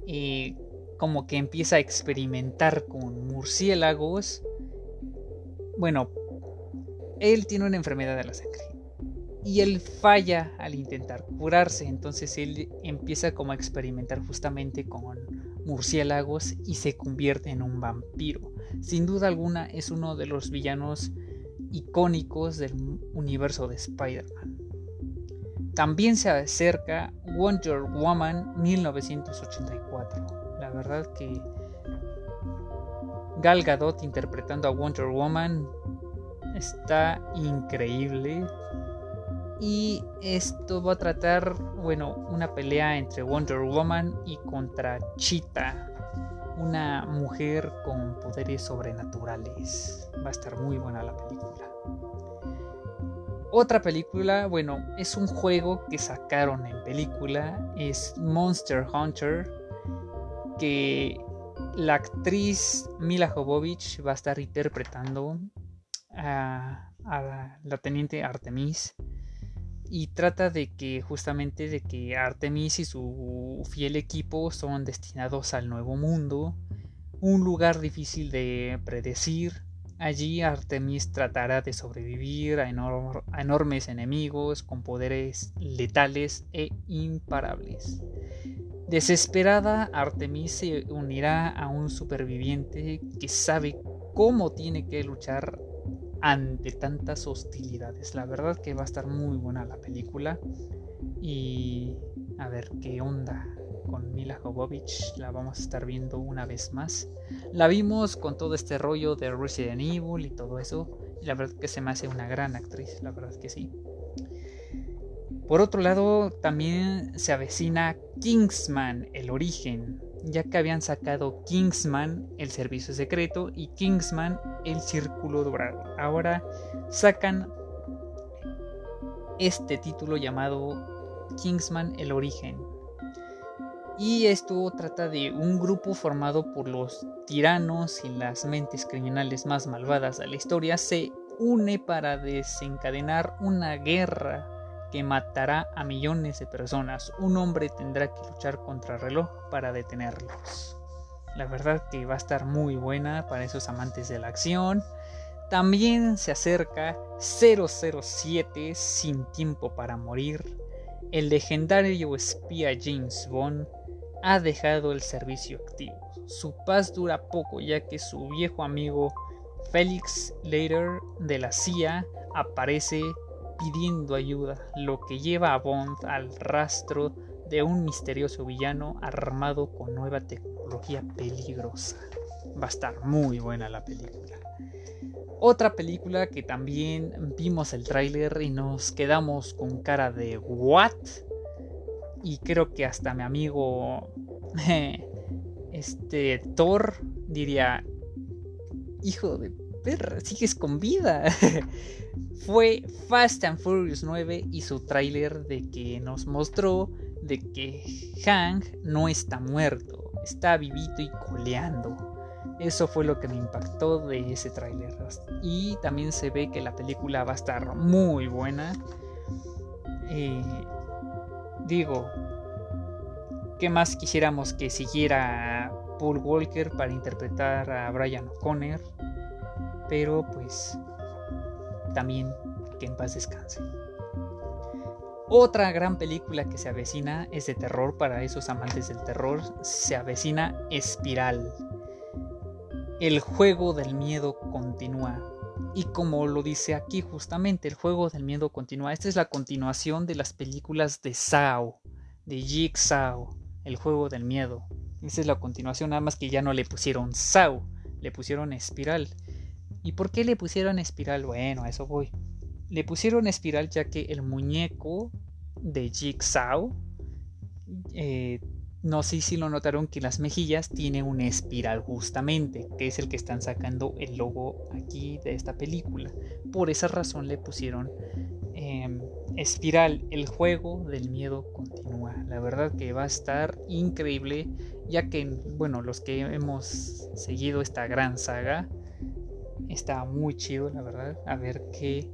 eh, 0.08 0.56
como 0.98 1.28
que 1.28 1.38
empieza 1.38 1.76
a 1.76 1.80
experimentar 1.80 2.86
con 2.86 3.28
murciélagos. 3.28 4.42
Bueno, 5.78 6.10
él 7.20 7.46
tiene 7.46 7.66
una 7.66 7.78
enfermedad 7.78 8.18
de 8.18 8.24
la 8.24 8.34
sangre 8.34 8.60
y 9.46 9.62
él 9.62 9.80
falla 9.80 10.54
al 10.58 10.74
intentar 10.74 11.26
curarse, 11.38 11.86
entonces 11.86 12.36
él 12.40 12.70
empieza 12.84 13.34
como 13.34 13.52
a 13.52 13.56
experimentar 13.56 14.26
justamente 14.26 14.86
con 14.86 15.18
murciélagos 15.66 16.56
y 16.66 16.76
se 16.76 16.96
convierte 16.98 17.50
en 17.50 17.62
un 17.62 17.80
vampiro. 17.80 18.52
Sin 18.82 19.06
duda 19.06 19.28
alguna 19.28 19.66
es 19.66 19.92
uno 19.92 20.16
de 20.16 20.26
los 20.26 20.50
villanos 20.50 21.12
icónicos 21.72 22.58
del 22.58 22.74
universo 23.14 23.68
de 23.68 23.76
Spider-Man. 23.76 24.58
También 25.74 26.18
se 26.18 26.30
acerca 26.30 27.14
Wonder 27.38 27.82
Woman 27.84 28.62
1984. 28.62 30.58
La 30.60 30.70
verdad 30.70 31.14
que 31.14 31.42
Gal 33.42 33.64
Gadot 33.64 34.04
interpretando 34.04 34.68
a 34.68 34.72
Wonder 34.72 35.08
Woman 35.08 35.68
está 36.56 37.22
increíble. 37.36 38.46
Y 39.64 40.04
esto 40.24 40.82
va 40.82 40.94
a 40.94 40.96
tratar, 40.96 41.54
bueno, 41.76 42.16
una 42.32 42.56
pelea 42.56 42.98
entre 42.98 43.22
Wonder 43.22 43.60
Woman 43.60 44.20
y 44.26 44.38
contra 44.38 44.98
Cheetah, 45.18 46.56
una 46.58 47.06
mujer 47.06 47.72
con 47.86 48.20
poderes 48.20 48.64
sobrenaturales. 48.64 50.10
Va 50.26 50.30
a 50.30 50.32
estar 50.32 50.60
muy 50.60 50.80
buena 50.80 51.04
la 51.04 51.16
película. 51.16 51.70
Otra 53.52 53.84
película, 53.84 54.48
bueno, 54.48 54.84
es 54.98 55.16
un 55.16 55.28
juego 55.28 55.86
que 55.92 56.00
sacaron 56.00 56.66
en 56.66 56.84
película, 56.84 57.72
es 57.78 58.16
Monster 58.18 58.88
Hunter, 58.92 59.48
que 60.58 61.24
la 61.76 61.96
actriz 61.96 62.90
Mila 63.00 63.30
Jovovich 63.30 64.04
va 64.04 64.12
a 64.12 64.16
estar 64.16 64.40
interpretando 64.40 65.38
a, 66.18 66.94
a 67.06 67.60
la 67.64 67.78
teniente 67.78 68.24
Artemis 68.24 68.96
y 69.94 70.08
trata 70.08 70.50
de 70.50 70.72
que 70.72 71.02
justamente 71.02 71.68
de 71.68 71.82
que 71.82 72.16
Artemis 72.16 72.80
y 72.80 72.86
su 72.86 73.62
fiel 73.70 73.98
equipo 73.98 74.50
son 74.50 74.86
destinados 74.86 75.54
al 75.54 75.68
nuevo 75.68 75.98
mundo, 75.98 76.56
un 77.20 77.44
lugar 77.44 77.82
difícil 77.82 78.32
de 78.32 78.80
predecir. 78.86 79.64
Allí 80.00 80.42
Artemis 80.42 81.12
tratará 81.12 81.62
de 81.62 81.74
sobrevivir 81.74 82.62
a, 82.62 82.70
enormes 83.38 83.90
enemigos 83.90 84.64
con 84.64 84.82
poderes 84.82 85.54
letales 85.60 86.46
e 86.54 86.70
imparables. 86.88 88.02
Desesperada, 88.88 89.90
Artemis 89.92 90.54
se 90.54 90.86
unirá 90.90 91.50
a 91.50 91.68
un 91.68 91.90
superviviente 91.90 93.02
que 93.20 93.28
sabe 93.28 93.76
cómo 94.14 94.54
tiene 94.54 94.88
que 94.88 95.04
luchar 95.04 95.60
ante 96.22 96.72
tantas 96.72 97.28
hostilidades. 97.28 98.16
La 98.16 98.26
verdad 98.26 98.58
que 98.58 98.74
va 98.74 98.82
a 98.82 98.86
estar 98.86 99.08
muy 99.08 99.38
buena 99.38 99.66
la 99.66 99.78
película. 99.78 100.40
Y 101.22 101.96
a 102.38 102.50
ver 102.50 102.70
qué 102.82 103.02
onda 103.02 103.48
con 103.90 104.14
Mila 104.14 104.40
Jovovich. 104.42 105.18
La 105.18 105.32
vamos 105.32 105.60
a 105.60 105.62
estar 105.62 105.86
viendo 105.86 106.20
una 106.20 106.46
vez 106.46 106.74
más. 106.74 107.10
La 107.52 107.68
vimos 107.68 108.18
con 108.18 108.38
todo 108.38 108.56
este 108.56 108.78
rollo 108.78 109.16
de 109.16 109.32
Resident 109.32 109.82
Evil 109.82 110.26
y 110.26 110.30
todo 110.30 110.60
eso. 110.60 110.98
Y 111.22 111.26
la 111.26 111.36
verdad 111.36 111.56
que 111.56 111.68
se 111.68 111.82
me 111.82 111.92
hace 111.92 112.08
una 112.08 112.28
gran 112.28 112.56
actriz. 112.56 113.02
La 113.02 113.12
verdad 113.12 113.36
que 113.36 113.50
sí. 113.50 113.72
Por 115.48 115.60
otro 115.60 115.82
lado, 115.82 116.32
también 116.32 117.18
se 117.20 117.34
avecina 117.34 117.98
Kingsman, 118.22 119.10
el 119.14 119.30
origen 119.30 120.02
ya 120.24 120.44
que 120.44 120.58
habían 120.58 120.82
sacado 120.82 121.44
Kingsman, 121.46 122.28
el 122.38 122.52
servicio 122.52 122.94
secreto, 122.94 123.50
y 123.54 123.68
Kingsman, 123.70 124.40
el 124.66 124.82
círculo 124.82 125.44
dorado. 125.44 125.84
Ahora 125.98 126.44
sacan 126.90 127.52
este 129.40 129.78
título 129.78 130.18
llamado 130.18 131.28
Kingsman, 131.42 132.00
el 132.00 132.12
origen. 132.12 132.58
Y 133.98 134.26
esto 134.26 134.72
trata 134.72 135.10
de 135.10 135.32
un 135.32 135.60
grupo 135.60 135.94
formado 135.94 136.54
por 136.54 136.68
los 136.68 137.06
tiranos 137.28 138.04
y 138.04 138.10
las 138.10 138.46
mentes 138.46 138.86
criminales 138.86 139.46
más 139.46 139.68
malvadas 139.68 140.18
de 140.18 140.28
la 140.28 140.36
historia 140.36 140.78
se 140.78 141.12
une 141.40 141.78
para 141.80 142.18
desencadenar 142.18 143.36
una 143.42 143.76
guerra 143.76 144.51
que 144.92 145.04
matará 145.04 145.70
a 145.76 145.84
millones 145.84 146.40
de 146.40 146.48
personas. 146.48 147.14
Un 147.20 147.38
hombre 147.38 147.70
tendrá 147.70 148.14
que 148.14 148.22
luchar 148.30 148.62
contra 148.64 148.96
el 148.96 149.02
reloj 149.02 149.30
para 149.50 149.72
detenerlos. 149.72 150.78
La 151.36 151.46
verdad 151.46 151.88
que 151.90 152.06
va 152.06 152.16
a 152.16 152.18
estar 152.18 152.46
muy 152.46 152.76
buena 152.76 153.28
para 153.28 153.44
esos 153.44 153.70
amantes 153.70 154.10
de 154.10 154.20
la 154.20 154.28
acción. 154.28 154.84
También 155.50 156.18
se 156.18 156.32
acerca 156.32 156.98
007 157.20 158.76
Sin 158.76 159.26
tiempo 159.32 159.74
para 159.76 159.98
morir. 159.98 160.58
El 161.12 161.30
legendario 161.30 162.16
espía 162.16 162.72
James 162.80 163.28
Bond 163.30 163.68
ha 164.24 164.40
dejado 164.40 164.92
el 164.92 165.02
servicio 165.02 165.58
activo. 165.58 166.12
Su 166.28 166.56
paz 166.66 166.94
dura 166.94 167.24
poco 167.30 167.60
ya 167.60 167.82
que 167.82 168.00
su 168.00 168.30
viejo 168.30 168.64
amigo 168.64 169.14
Felix 169.72 170.34
Leiter 170.44 171.00
de 171.20 171.40
la 171.40 171.52
CIA 171.52 172.06
aparece 172.34 173.02
pidiendo 173.62 174.16
ayuda, 174.16 174.58
lo 174.76 175.00
que 175.02 175.20
lleva 175.20 175.54
a 175.54 175.60
Bond 175.60 176.04
al 176.06 176.36
rastro 176.36 177.14
de 177.50 177.64
un 177.64 177.84
misterioso 177.84 178.46
villano 178.46 178.98
armado 179.02 179.68
con 179.68 179.94
nueva 179.94 180.22
tecnología 180.22 181.04
peligrosa. 181.16 181.98
Va 182.62 182.68
a 182.68 182.70
estar 182.70 183.06
muy 183.06 183.40
buena 183.40 183.70
la 183.70 183.84
película. 183.84 184.38
Otra 185.40 185.74
película 185.74 186.28
que 186.28 186.44
también 186.44 187.34
vimos 187.38 187.74
el 187.74 187.84
tráiler 187.84 188.42
y 188.42 188.50
nos 188.50 188.92
quedamos 188.92 189.54
con 189.54 189.82
cara 189.82 190.12
de 190.12 190.38
what? 190.38 190.94
Y 192.24 192.38
creo 192.38 192.74
que 192.74 192.86
hasta 192.86 193.14
mi 193.14 193.24
amigo 193.24 194.10
este 195.72 196.40
Thor 196.56 196.94
diría 197.28 197.84
hijo 199.02 199.38
de 199.38 199.50
perra, 199.84 200.20
sigues 200.22 200.56
con 200.56 200.80
vida. 200.80 201.26
fue 202.46 202.84
Fast 203.08 203.44
and 203.44 203.60
Furious 203.60 204.04
9 204.04 204.46
y 204.52 204.62
su 204.62 204.86
tráiler 204.86 205.46
de 205.46 205.70
que 205.70 206.00
nos 206.00 206.26
mostró 206.26 206.90
de 207.22 207.40
que 207.40 208.14
Hank 208.26 208.66
no 208.84 209.08
está 209.08 209.40
muerto, 209.40 210.12
está 210.24 210.58
vivito 210.58 211.02
y 211.02 211.10
coleando. 211.28 211.96
Eso 212.60 212.88
fue 212.88 213.06
lo 213.06 213.20
que 213.20 213.28
me 213.28 213.36
impactó 213.36 214.08
de 214.08 214.32
ese 214.32 214.50
tráiler. 214.50 214.96
Y 215.42 215.78
también 215.82 216.12
se 216.12 216.30
ve 216.30 216.52
que 216.52 216.62
la 216.62 216.76
película 216.76 217.24
va 217.24 217.32
a 217.32 217.36
estar 217.36 217.76
muy 217.76 218.28
buena. 218.28 218.74
Eh, 220.10 220.44
digo, 221.66 222.08
¿qué 223.60 223.70
más 223.70 223.96
quisiéramos 223.96 224.54
que 224.54 224.70
siguiera 224.70 225.72
Paul 225.98 226.18
Walker 226.20 226.72
para 226.72 226.92
interpretar 226.92 227.70
a 227.72 227.90
Brian 227.92 228.28
O'Connor? 228.28 228.82
Pero 229.92 230.26
pues 230.32 230.80
también 231.94 232.34
que 232.80 232.86
en 232.86 232.96
paz 232.96 233.14
descanse. 233.14 233.60
Otra 235.28 235.70
gran 235.74 235.98
película 235.98 236.48
que 236.48 236.58
se 236.58 236.70
avecina 236.70 237.28
es 237.34 237.48
de 237.48 237.56
terror 237.56 237.98
para 237.98 238.24
esos 238.24 238.48
amantes 238.48 238.88
del 238.88 239.04
terror, 239.04 239.42
se 239.64 239.98
avecina 239.98 240.58
Espiral. 240.70 241.54
El 243.02 243.20
juego 243.20 243.74
del 243.74 243.94
miedo 243.94 244.40
continúa. 244.40 245.22
Y 245.76 245.84
como 245.84 246.26
lo 246.26 246.42
dice 246.42 246.74
aquí 246.74 247.02
justamente, 247.02 247.68
el 247.68 247.74
juego 247.74 248.10
del 248.10 248.24
miedo 248.24 248.48
continúa. 248.48 248.94
Esta 248.94 249.10
es 249.10 249.18
la 249.18 249.26
continuación 249.26 250.06
de 250.06 250.16
las 250.16 250.32
películas 250.32 251.02
de 251.02 251.14
Sao, 251.14 251.82
de 252.26 252.40
Jigsaw, 252.40 253.28
el 253.66 253.76
juego 253.76 254.08
del 254.08 254.24
miedo. 254.24 254.64
Esta 255.02 255.20
es 255.20 255.28
la 255.28 255.40
continuación, 255.42 255.90
nada 255.90 256.00
más 256.00 256.16
que 256.16 256.30
ya 256.30 256.42
no 256.42 256.54
le 256.54 256.64
pusieron 256.64 257.14
Sao, 257.14 257.68
le 258.00 258.14
pusieron 258.14 258.54
Espiral. 258.54 259.10
¿Y 259.84 259.94
por 259.94 260.12
qué 260.12 260.24
le 260.24 260.36
pusieron 260.36 260.80
espiral? 260.80 261.26
Bueno, 261.26 261.64
a 261.64 261.70
eso 261.70 261.88
voy. 261.88 262.12
Le 262.70 262.84
pusieron 262.84 263.28
espiral 263.28 263.70
ya 263.70 263.86
que 263.86 264.02
el 264.04 264.22
muñeco 264.22 265.12
de 265.62 265.90
Jigsaw, 265.90 266.74
eh, 267.94 268.40
no 268.84 269.04
sé 269.04 269.22
si 269.22 269.38
lo 269.38 269.50
notaron 269.50 269.88
que 269.88 270.02
las 270.02 270.20
mejillas 270.20 270.70
tiene 270.70 271.04
una 271.04 271.28
espiral 271.28 271.82
justamente, 271.82 272.68
que 272.78 272.88
es 272.88 272.98
el 272.98 273.10
que 273.10 273.16
están 273.16 273.42
sacando 273.42 273.94
el 274.00 274.18
logo 274.18 274.70
aquí 274.72 275.20
de 275.24 275.36
esta 275.36 275.58
película. 275.58 276.12
Por 276.52 276.70
esa 276.70 276.88
razón 276.88 277.28
le 277.28 277.38
pusieron 277.38 277.92
em, 278.56 279.02
espiral. 279.38 280.04
El 280.10 280.28
juego 280.28 280.84
del 280.90 281.10
miedo 281.10 281.52
continúa. 281.54 282.16
La 282.28 282.40
verdad 282.40 282.76
que 282.76 282.94
va 282.94 283.04
a 283.04 283.08
estar 283.08 283.58
increíble, 283.68 284.48
ya 284.90 285.10
que, 285.10 285.26
bueno, 285.26 285.82
los 285.82 286.02
que 286.02 286.22
hemos 286.22 287.10
seguido 287.16 287.62
esta 287.62 287.86
gran 287.86 288.18
saga, 288.18 288.68
Está 289.72 290.04
muy 290.04 290.36
chido, 290.36 290.70
la 290.70 290.82
verdad. 290.82 291.18
A 291.26 291.38
ver 291.38 291.64
qué 291.72 292.10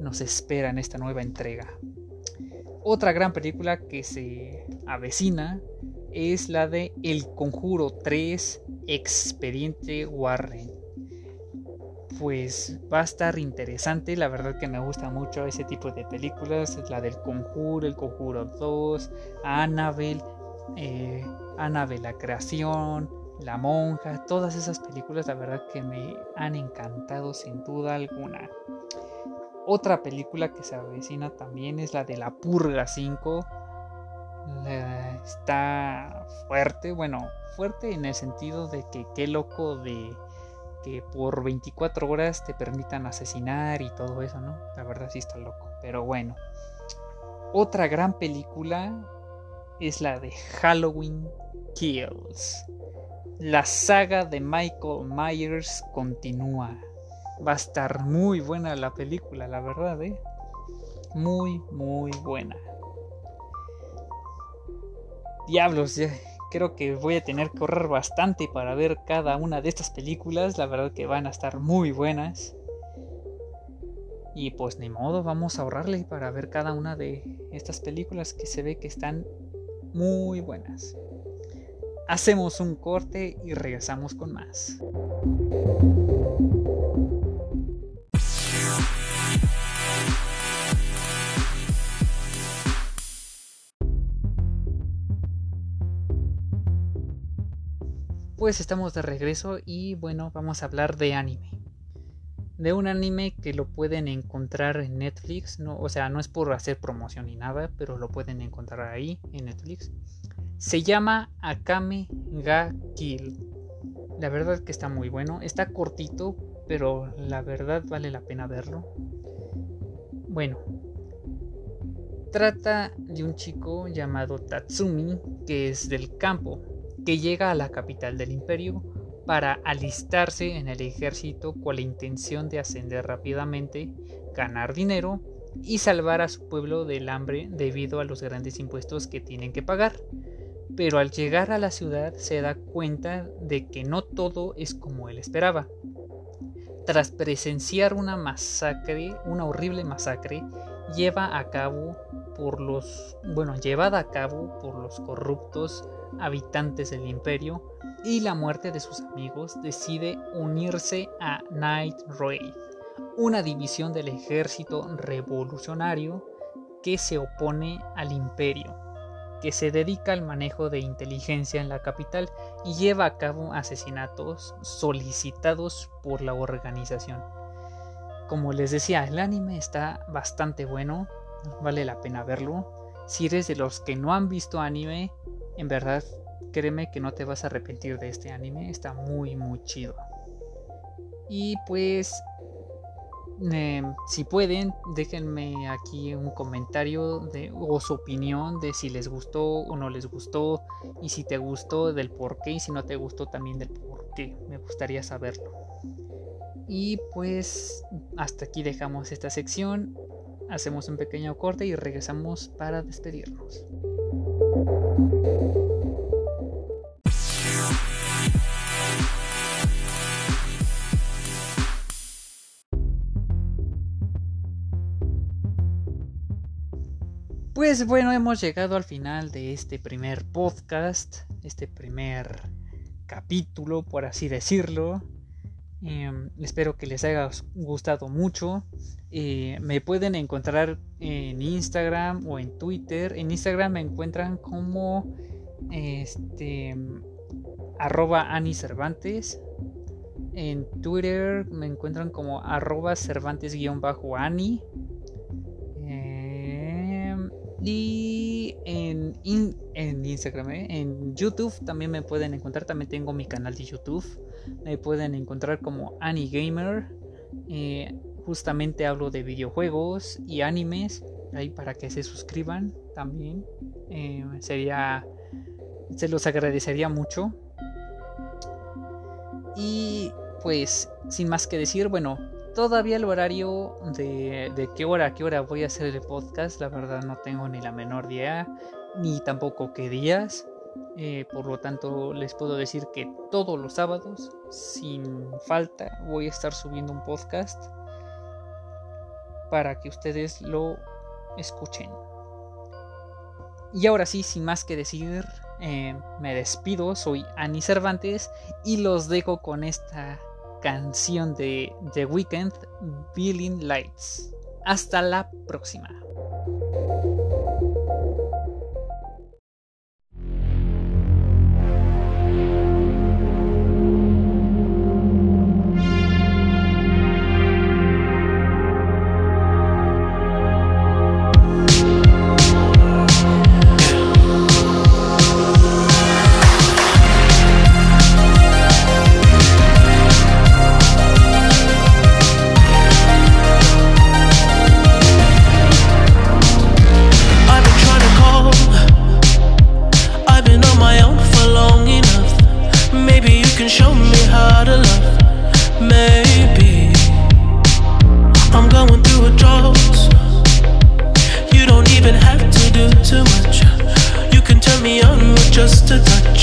nos 0.00 0.22
espera 0.22 0.70
en 0.70 0.78
esta 0.78 0.96
nueva 0.96 1.20
entrega. 1.20 1.68
Otra 2.82 3.12
gran 3.12 3.34
película 3.34 3.80
que 3.80 4.02
se 4.02 4.64
avecina 4.86 5.60
es 6.10 6.48
la 6.48 6.68
de 6.68 6.92
El 7.02 7.26
Conjuro 7.34 7.90
3 7.90 8.62
Expediente 8.86 10.06
Warren. 10.06 10.70
Pues 12.18 12.80
va 12.90 13.00
a 13.00 13.04
estar 13.04 13.38
interesante, 13.38 14.16
la 14.16 14.28
verdad 14.28 14.58
que 14.58 14.66
me 14.66 14.78
gusta 14.80 15.10
mucho 15.10 15.44
ese 15.44 15.64
tipo 15.64 15.90
de 15.90 16.06
películas, 16.06 16.78
la 16.88 17.02
del 17.02 17.16
Conjuro, 17.20 17.86
El 17.86 17.94
Conjuro 17.94 18.46
2, 18.46 19.10
Annabelle, 19.44 20.22
eh, 20.76 21.24
Annabelle 21.58 22.02
la 22.02 22.12
creación, 22.14 23.19
La 23.42 23.56
monja, 23.56 24.24
todas 24.26 24.54
esas 24.54 24.78
películas 24.78 25.26
la 25.26 25.34
verdad 25.34 25.62
que 25.72 25.82
me 25.82 26.16
han 26.36 26.54
encantado 26.54 27.34
sin 27.34 27.64
duda 27.64 27.94
alguna. 27.94 28.48
Otra 29.66 30.02
película 30.02 30.52
que 30.52 30.62
se 30.62 30.74
avecina 30.74 31.30
también 31.30 31.78
es 31.78 31.94
la 31.94 32.04
de 32.04 32.16
La 32.16 32.30
Purga 32.30 32.86
5 32.86 33.46
está 35.24 36.26
fuerte, 36.46 36.92
bueno, 36.92 37.28
fuerte 37.56 37.92
en 37.92 38.04
el 38.04 38.14
sentido 38.14 38.66
de 38.68 38.84
que 38.90 39.06
qué 39.14 39.26
loco 39.26 39.76
de 39.76 40.14
que 40.82 41.02
por 41.02 41.44
24 41.44 42.08
horas 42.08 42.44
te 42.44 42.54
permitan 42.54 43.06
asesinar 43.06 43.82
y 43.82 43.90
todo 43.90 44.22
eso, 44.22 44.40
¿no? 44.40 44.56
La 44.76 44.82
verdad 44.82 45.10
sí 45.10 45.18
está 45.18 45.36
loco, 45.36 45.68
pero 45.82 46.04
bueno. 46.04 46.34
Otra 47.52 47.86
gran 47.88 48.14
película 48.14 48.92
es 49.78 50.00
la 50.00 50.18
de 50.20 50.30
Halloween 50.60 51.28
Kills. 51.74 52.64
La 53.38 53.64
saga 53.64 54.24
de 54.24 54.40
Michael 54.40 55.04
Myers 55.06 55.82
continúa. 55.92 56.78
Va 57.46 57.52
a 57.52 57.56
estar 57.56 58.04
muy 58.04 58.40
buena 58.40 58.76
la 58.76 58.92
película, 58.92 59.48
la 59.48 59.60
verdad, 59.60 60.02
¿eh? 60.02 60.20
Muy, 61.14 61.58
muy 61.72 62.10
buena 62.22 62.56
diablos, 65.50 66.00
creo 66.50 66.76
que 66.76 66.94
voy 66.94 67.16
a 67.16 67.24
tener 67.24 67.50
que 67.50 67.58
ahorrar 67.58 67.88
bastante 67.88 68.48
para 68.48 68.74
ver 68.74 68.98
cada 69.04 69.36
una 69.36 69.60
de 69.60 69.68
estas 69.68 69.90
películas. 69.90 70.58
La 70.58 70.66
verdad 70.66 70.92
que 70.92 71.06
van 71.06 71.26
a 71.26 71.30
estar 71.30 71.58
muy 71.58 71.90
buenas. 71.90 72.54
Y 74.34 74.52
pues 74.52 74.78
ni 74.78 74.88
modo, 74.88 75.24
vamos 75.24 75.58
a 75.58 75.62
ahorrarle 75.62 76.04
para 76.04 76.30
ver 76.30 76.50
cada 76.50 76.72
una 76.72 76.94
de 76.94 77.38
estas 77.50 77.80
películas 77.80 78.32
que 78.32 78.46
se 78.46 78.62
ve 78.62 78.78
que 78.78 78.86
están 78.86 79.26
muy 79.92 80.40
buenas. 80.40 80.96
Hacemos 82.10 82.58
un 82.58 82.74
corte 82.74 83.38
y 83.44 83.54
regresamos 83.54 84.14
con 84.14 84.32
más. 84.32 84.78
Pues 98.36 98.58
estamos 98.58 98.92
de 98.92 99.02
regreso 99.02 99.58
y 99.64 99.94
bueno, 99.94 100.32
vamos 100.34 100.64
a 100.64 100.66
hablar 100.66 100.96
de 100.96 101.14
anime. 101.14 101.52
De 102.58 102.72
un 102.72 102.88
anime 102.88 103.36
que 103.40 103.54
lo 103.54 103.68
pueden 103.68 104.08
encontrar 104.08 104.78
en 104.78 104.98
Netflix, 104.98 105.60
no, 105.60 105.78
o 105.78 105.88
sea, 105.88 106.08
no 106.08 106.18
es 106.18 106.26
por 106.26 106.52
hacer 106.52 106.80
promoción 106.80 107.26
ni 107.26 107.36
nada, 107.36 107.70
pero 107.78 107.96
lo 107.96 108.08
pueden 108.08 108.40
encontrar 108.40 108.88
ahí 108.88 109.20
en 109.32 109.44
Netflix. 109.44 109.92
Se 110.60 110.82
llama 110.82 111.30
Akame 111.40 112.06
ga 112.32 112.74
Kill. 112.94 113.38
La 114.20 114.28
verdad 114.28 114.60
que 114.60 114.72
está 114.72 114.90
muy 114.90 115.08
bueno, 115.08 115.40
está 115.40 115.72
cortito, 115.72 116.36
pero 116.68 117.14
la 117.16 117.40
verdad 117.40 117.82
vale 117.86 118.10
la 118.10 118.20
pena 118.20 118.46
verlo. 118.46 118.86
Bueno, 120.28 120.58
trata 122.30 122.92
de 122.98 123.24
un 123.24 123.36
chico 123.36 123.88
llamado 123.88 124.38
Tatsumi 124.38 125.18
que 125.46 125.70
es 125.70 125.88
del 125.88 126.18
campo 126.18 126.60
que 127.06 127.16
llega 127.16 127.50
a 127.50 127.54
la 127.54 127.70
capital 127.70 128.18
del 128.18 128.30
imperio 128.30 128.84
para 129.24 129.60
alistarse 129.64 130.58
en 130.58 130.68
el 130.68 130.82
ejército 130.82 131.54
con 131.54 131.76
la 131.76 131.80
intención 131.80 132.50
de 132.50 132.58
ascender 132.58 133.06
rápidamente, 133.06 133.88
ganar 134.36 134.74
dinero 134.74 135.22
y 135.62 135.78
salvar 135.78 136.20
a 136.20 136.28
su 136.28 136.50
pueblo 136.50 136.84
del 136.84 137.08
hambre 137.08 137.48
debido 137.50 138.00
a 138.00 138.04
los 138.04 138.22
grandes 138.22 138.58
impuestos 138.58 139.06
que 139.06 139.22
tienen 139.22 139.54
que 139.54 139.62
pagar. 139.62 139.94
Pero 140.76 140.98
al 140.98 141.10
llegar 141.10 141.50
a 141.50 141.58
la 141.58 141.70
ciudad 141.70 142.14
se 142.14 142.40
da 142.40 142.54
cuenta 142.54 143.28
de 143.40 143.66
que 143.66 143.84
no 143.84 144.02
todo 144.02 144.54
es 144.56 144.74
como 144.74 145.08
él 145.08 145.18
esperaba. 145.18 145.66
Tras 146.86 147.10
presenciar 147.10 147.94
una 147.94 148.16
masacre, 148.16 149.14
una 149.26 149.44
horrible 149.44 149.84
masacre, 149.84 150.42
a 151.16 151.50
cabo 151.50 151.96
por 152.36 152.60
los, 152.60 153.16
llevada 153.62 153.98
a 153.98 154.10
cabo 154.10 154.58
por 154.58 154.76
los 154.76 154.98
corruptos 155.00 155.84
habitantes 156.18 156.90
del 156.90 157.06
imperio 157.06 157.62
y 158.04 158.20
la 158.20 158.34
muerte 158.34 158.72
de 158.72 158.80
sus 158.80 159.00
amigos, 159.00 159.60
decide 159.62 160.18
unirse 160.34 161.08
a 161.20 161.42
Night 161.50 161.96
Raid, 162.18 162.52
una 163.16 163.42
división 163.42 163.92
del 163.92 164.08
ejército 164.08 164.96
revolucionario 164.96 166.26
que 166.82 166.98
se 166.98 167.18
opone 167.18 167.78
al 167.94 168.12
imperio, 168.12 168.74
que 169.40 169.52
se 169.52 169.70
dedica 169.70 170.12
al 170.12 170.22
manejo 170.22 170.70
de 170.70 170.78
inteligencia 170.78 171.60
en 171.60 171.68
la 171.68 171.82
capital 171.82 172.28
y 172.64 172.74
lleva 172.74 173.06
a 173.06 173.18
cabo 173.18 173.52
asesinatos 173.52 174.54
solicitados 174.62 175.90
por 176.02 176.22
la 176.22 176.34
organización. 176.34 177.22
Como 178.28 178.52
les 178.52 178.70
decía, 178.70 179.04
el 179.04 179.18
anime 179.18 179.58
está 179.58 180.06
bastante 180.08 180.64
bueno, 180.64 181.08
vale 181.62 181.84
la 181.84 182.00
pena 182.00 182.22
verlo. 182.22 182.92
Si 183.06 183.26
eres 183.26 183.48
de 183.48 183.56
los 183.56 183.80
que 183.80 183.96
no 183.96 184.14
han 184.14 184.28
visto 184.28 184.60
anime, 184.60 185.10
en 185.56 185.68
verdad, 185.68 186.04
créeme 186.52 186.90
que 186.90 187.00
no 187.00 187.12
te 187.12 187.24
vas 187.24 187.42
a 187.42 187.48
arrepentir 187.48 187.98
de 187.98 188.08
este 188.08 188.30
anime. 188.30 188.70
Está 188.70 188.92
muy, 188.92 189.36
muy 189.36 189.62
chido. 189.64 189.96
Y 191.28 191.56
pues, 191.66 192.22
em, 193.50 193.94
si 194.06 194.24
pueden, 194.24 194.72
déjenme 194.94 195.68
aquí 195.68 196.14
un 196.14 196.30
comentario 196.30 197.20
de, 197.32 197.52
o 197.54 197.80
su 197.80 197.94
opinión 197.94 198.60
de 198.60 198.72
si 198.72 198.90
les 198.90 199.08
gustó 199.08 199.44
o 199.44 199.76
no 199.76 199.90
les 199.90 200.06
gustó. 200.06 200.62
Y 201.02 201.08
si 201.08 201.24
te 201.24 201.38
gustó, 201.38 201.92
del 201.92 202.10
por 202.10 202.38
qué. 202.42 202.52
Y 202.52 202.60
si 202.60 202.72
no 202.72 202.84
te 202.84 202.96
gustó, 202.96 203.26
también 203.26 203.58
del 203.58 203.70
por 203.70 204.10
qué. 204.14 204.36
Me 204.48 204.58
gustaría 204.58 205.02
saberlo. 205.02 205.52
Y 206.68 206.98
pues, 207.12 207.84
hasta 208.16 208.44
aquí 208.44 208.62
dejamos 208.62 209.12
esta 209.12 209.30
sección. 209.30 209.98
Hacemos 210.48 210.88
un 210.88 210.96
pequeño 210.96 211.36
corte 211.36 211.66
y 211.66 211.74
regresamos 211.74 212.48
para 212.48 212.82
despedirnos. 212.82 213.64
Pues 227.60 227.86
bueno, 227.86 228.10
hemos 228.10 228.40
llegado 228.40 228.74
al 228.74 228.84
final 228.84 229.32
de 229.32 229.52
este 229.52 229.78
primer 229.78 230.24
podcast, 230.24 231.30
este 231.44 231.68
primer 231.68 232.40
capítulo, 233.04 233.82
por 233.82 234.06
así 234.06 234.28
decirlo. 234.28 235.02
Em, 235.82 236.30
espero 236.40 236.78
que 236.78 236.86
les 236.86 237.04
haya 237.04 237.28
gustado 237.54 238.08
mucho. 238.08 238.64
Eh, 239.10 239.58
me 239.60 239.82
pueden 239.82 240.14
encontrar 240.14 240.78
en 241.00 241.42
Instagram 241.42 242.26
o 242.26 242.38
en 242.38 242.56
Twitter. 242.56 243.12
En 243.18 243.30
Instagram 243.30 243.72
me 243.72 243.80
encuentran 243.80 244.38
como 244.38 245.14
este 245.70 246.74
arroba 247.78 248.34
Ani 248.34 248.54
Cervantes. 248.54 249.38
En 250.32 250.64
Twitter 250.80 251.44
me 251.50 251.66
encuentran 251.66 252.08
como 252.08 252.42
arroba 252.42 252.96
Cervantes-Ani. 252.96 254.62
Y 257.62 258.56
en, 258.64 259.14
en 259.74 260.04
Instagram, 260.04 260.50
¿eh? 260.50 260.66
en 260.70 261.14
YouTube 261.14 261.52
también 261.64 261.90
me 261.90 262.02
pueden 262.02 262.34
encontrar. 262.34 262.64
También 262.64 262.88
tengo 262.88 263.12
mi 263.12 263.26
canal 263.26 263.54
de 263.54 263.64
YouTube. 263.64 264.04
Me 264.64 264.78
pueden 264.78 265.14
encontrar 265.14 265.60
como 265.60 265.96
Ani 266.00 266.30
Gamer. 266.30 266.88
Eh, 267.48 267.94
justamente 268.24 268.86
hablo 268.86 269.10
de 269.10 269.22
videojuegos 269.22 270.20
y 270.26 270.40
animes. 270.40 271.04
Ahí 271.34 271.50
para 271.50 271.74
que 271.74 271.90
se 271.90 272.02
suscriban 272.02 272.72
también. 272.94 273.44
Eh, 273.90 274.24
sería. 274.40 275.06
Se 275.94 276.08
los 276.08 276.26
agradecería 276.26 276.88
mucho. 276.88 277.34
Y 279.56 280.12
pues, 280.42 280.88
sin 281.08 281.28
más 281.28 281.46
que 281.46 281.58
decir, 281.58 281.88
bueno, 281.88 282.18
todavía 282.60 282.96
el 282.96 283.06
horario 283.06 283.78
de, 283.96 284.68
qué 284.76 284.84
hora 284.84 285.06
a 285.06 285.14
qué 285.14 285.24
hora 285.24 285.40
voy 285.40 285.62
a 285.62 285.66
hacer 285.68 285.86
el 285.96 286.02
podcast, 286.02 286.60
la 286.60 286.68
verdad 286.68 287.02
no 287.04 287.16
tengo 287.16 287.48
ni 287.48 287.58
la 287.58 287.72
menor 287.72 288.12
idea, 288.12 288.46
ni 288.98 289.18
tampoco 289.20 289.72
qué 289.72 289.88
días. 289.88 290.46
Eh, 290.98 291.24
por 291.32 291.46
lo 291.46 291.58
tanto, 291.58 292.12
les 292.12 292.34
puedo 292.34 292.56
decir 292.56 292.86
que 292.92 293.10
todos 293.30 293.58
los 293.58 293.72
sábados, 293.72 294.30
sin 294.50 295.30
falta, 295.46 296.02
voy 296.06 296.26
a 296.26 296.28
estar 296.28 296.52
subiendo 296.52 296.92
un 296.92 297.02
podcast 297.02 297.64
para 299.50 299.80
que 299.80 299.88
ustedes 299.88 300.42
lo 300.42 300.76
escuchen. 301.38 301.90
Y 303.72 303.86
ahora 303.86 304.04
sí, 304.04 304.22
sin 304.22 304.44
más 304.44 304.66
que 304.66 304.76
decir, 304.76 305.24
eh, 305.60 305.98
me 306.20 306.34
despido. 306.34 306.94
Soy 306.94 307.24
Ani 307.38 307.62
Cervantes 307.62 308.30
y 308.64 308.76
los 308.76 309.08
dejo 309.08 309.40
con 309.40 309.64
esta 309.64 310.20
canción 310.60 311.34
de 311.34 311.72
The 311.94 312.06
Weeknd, 312.06 312.52
Billing 313.14 313.66
Lights. 313.66 314.30
Hasta 314.64 315.02
la 315.02 315.30
próxima. 315.46 315.88
just 365.60 365.90
a 365.90 365.98
touch. 366.02 366.39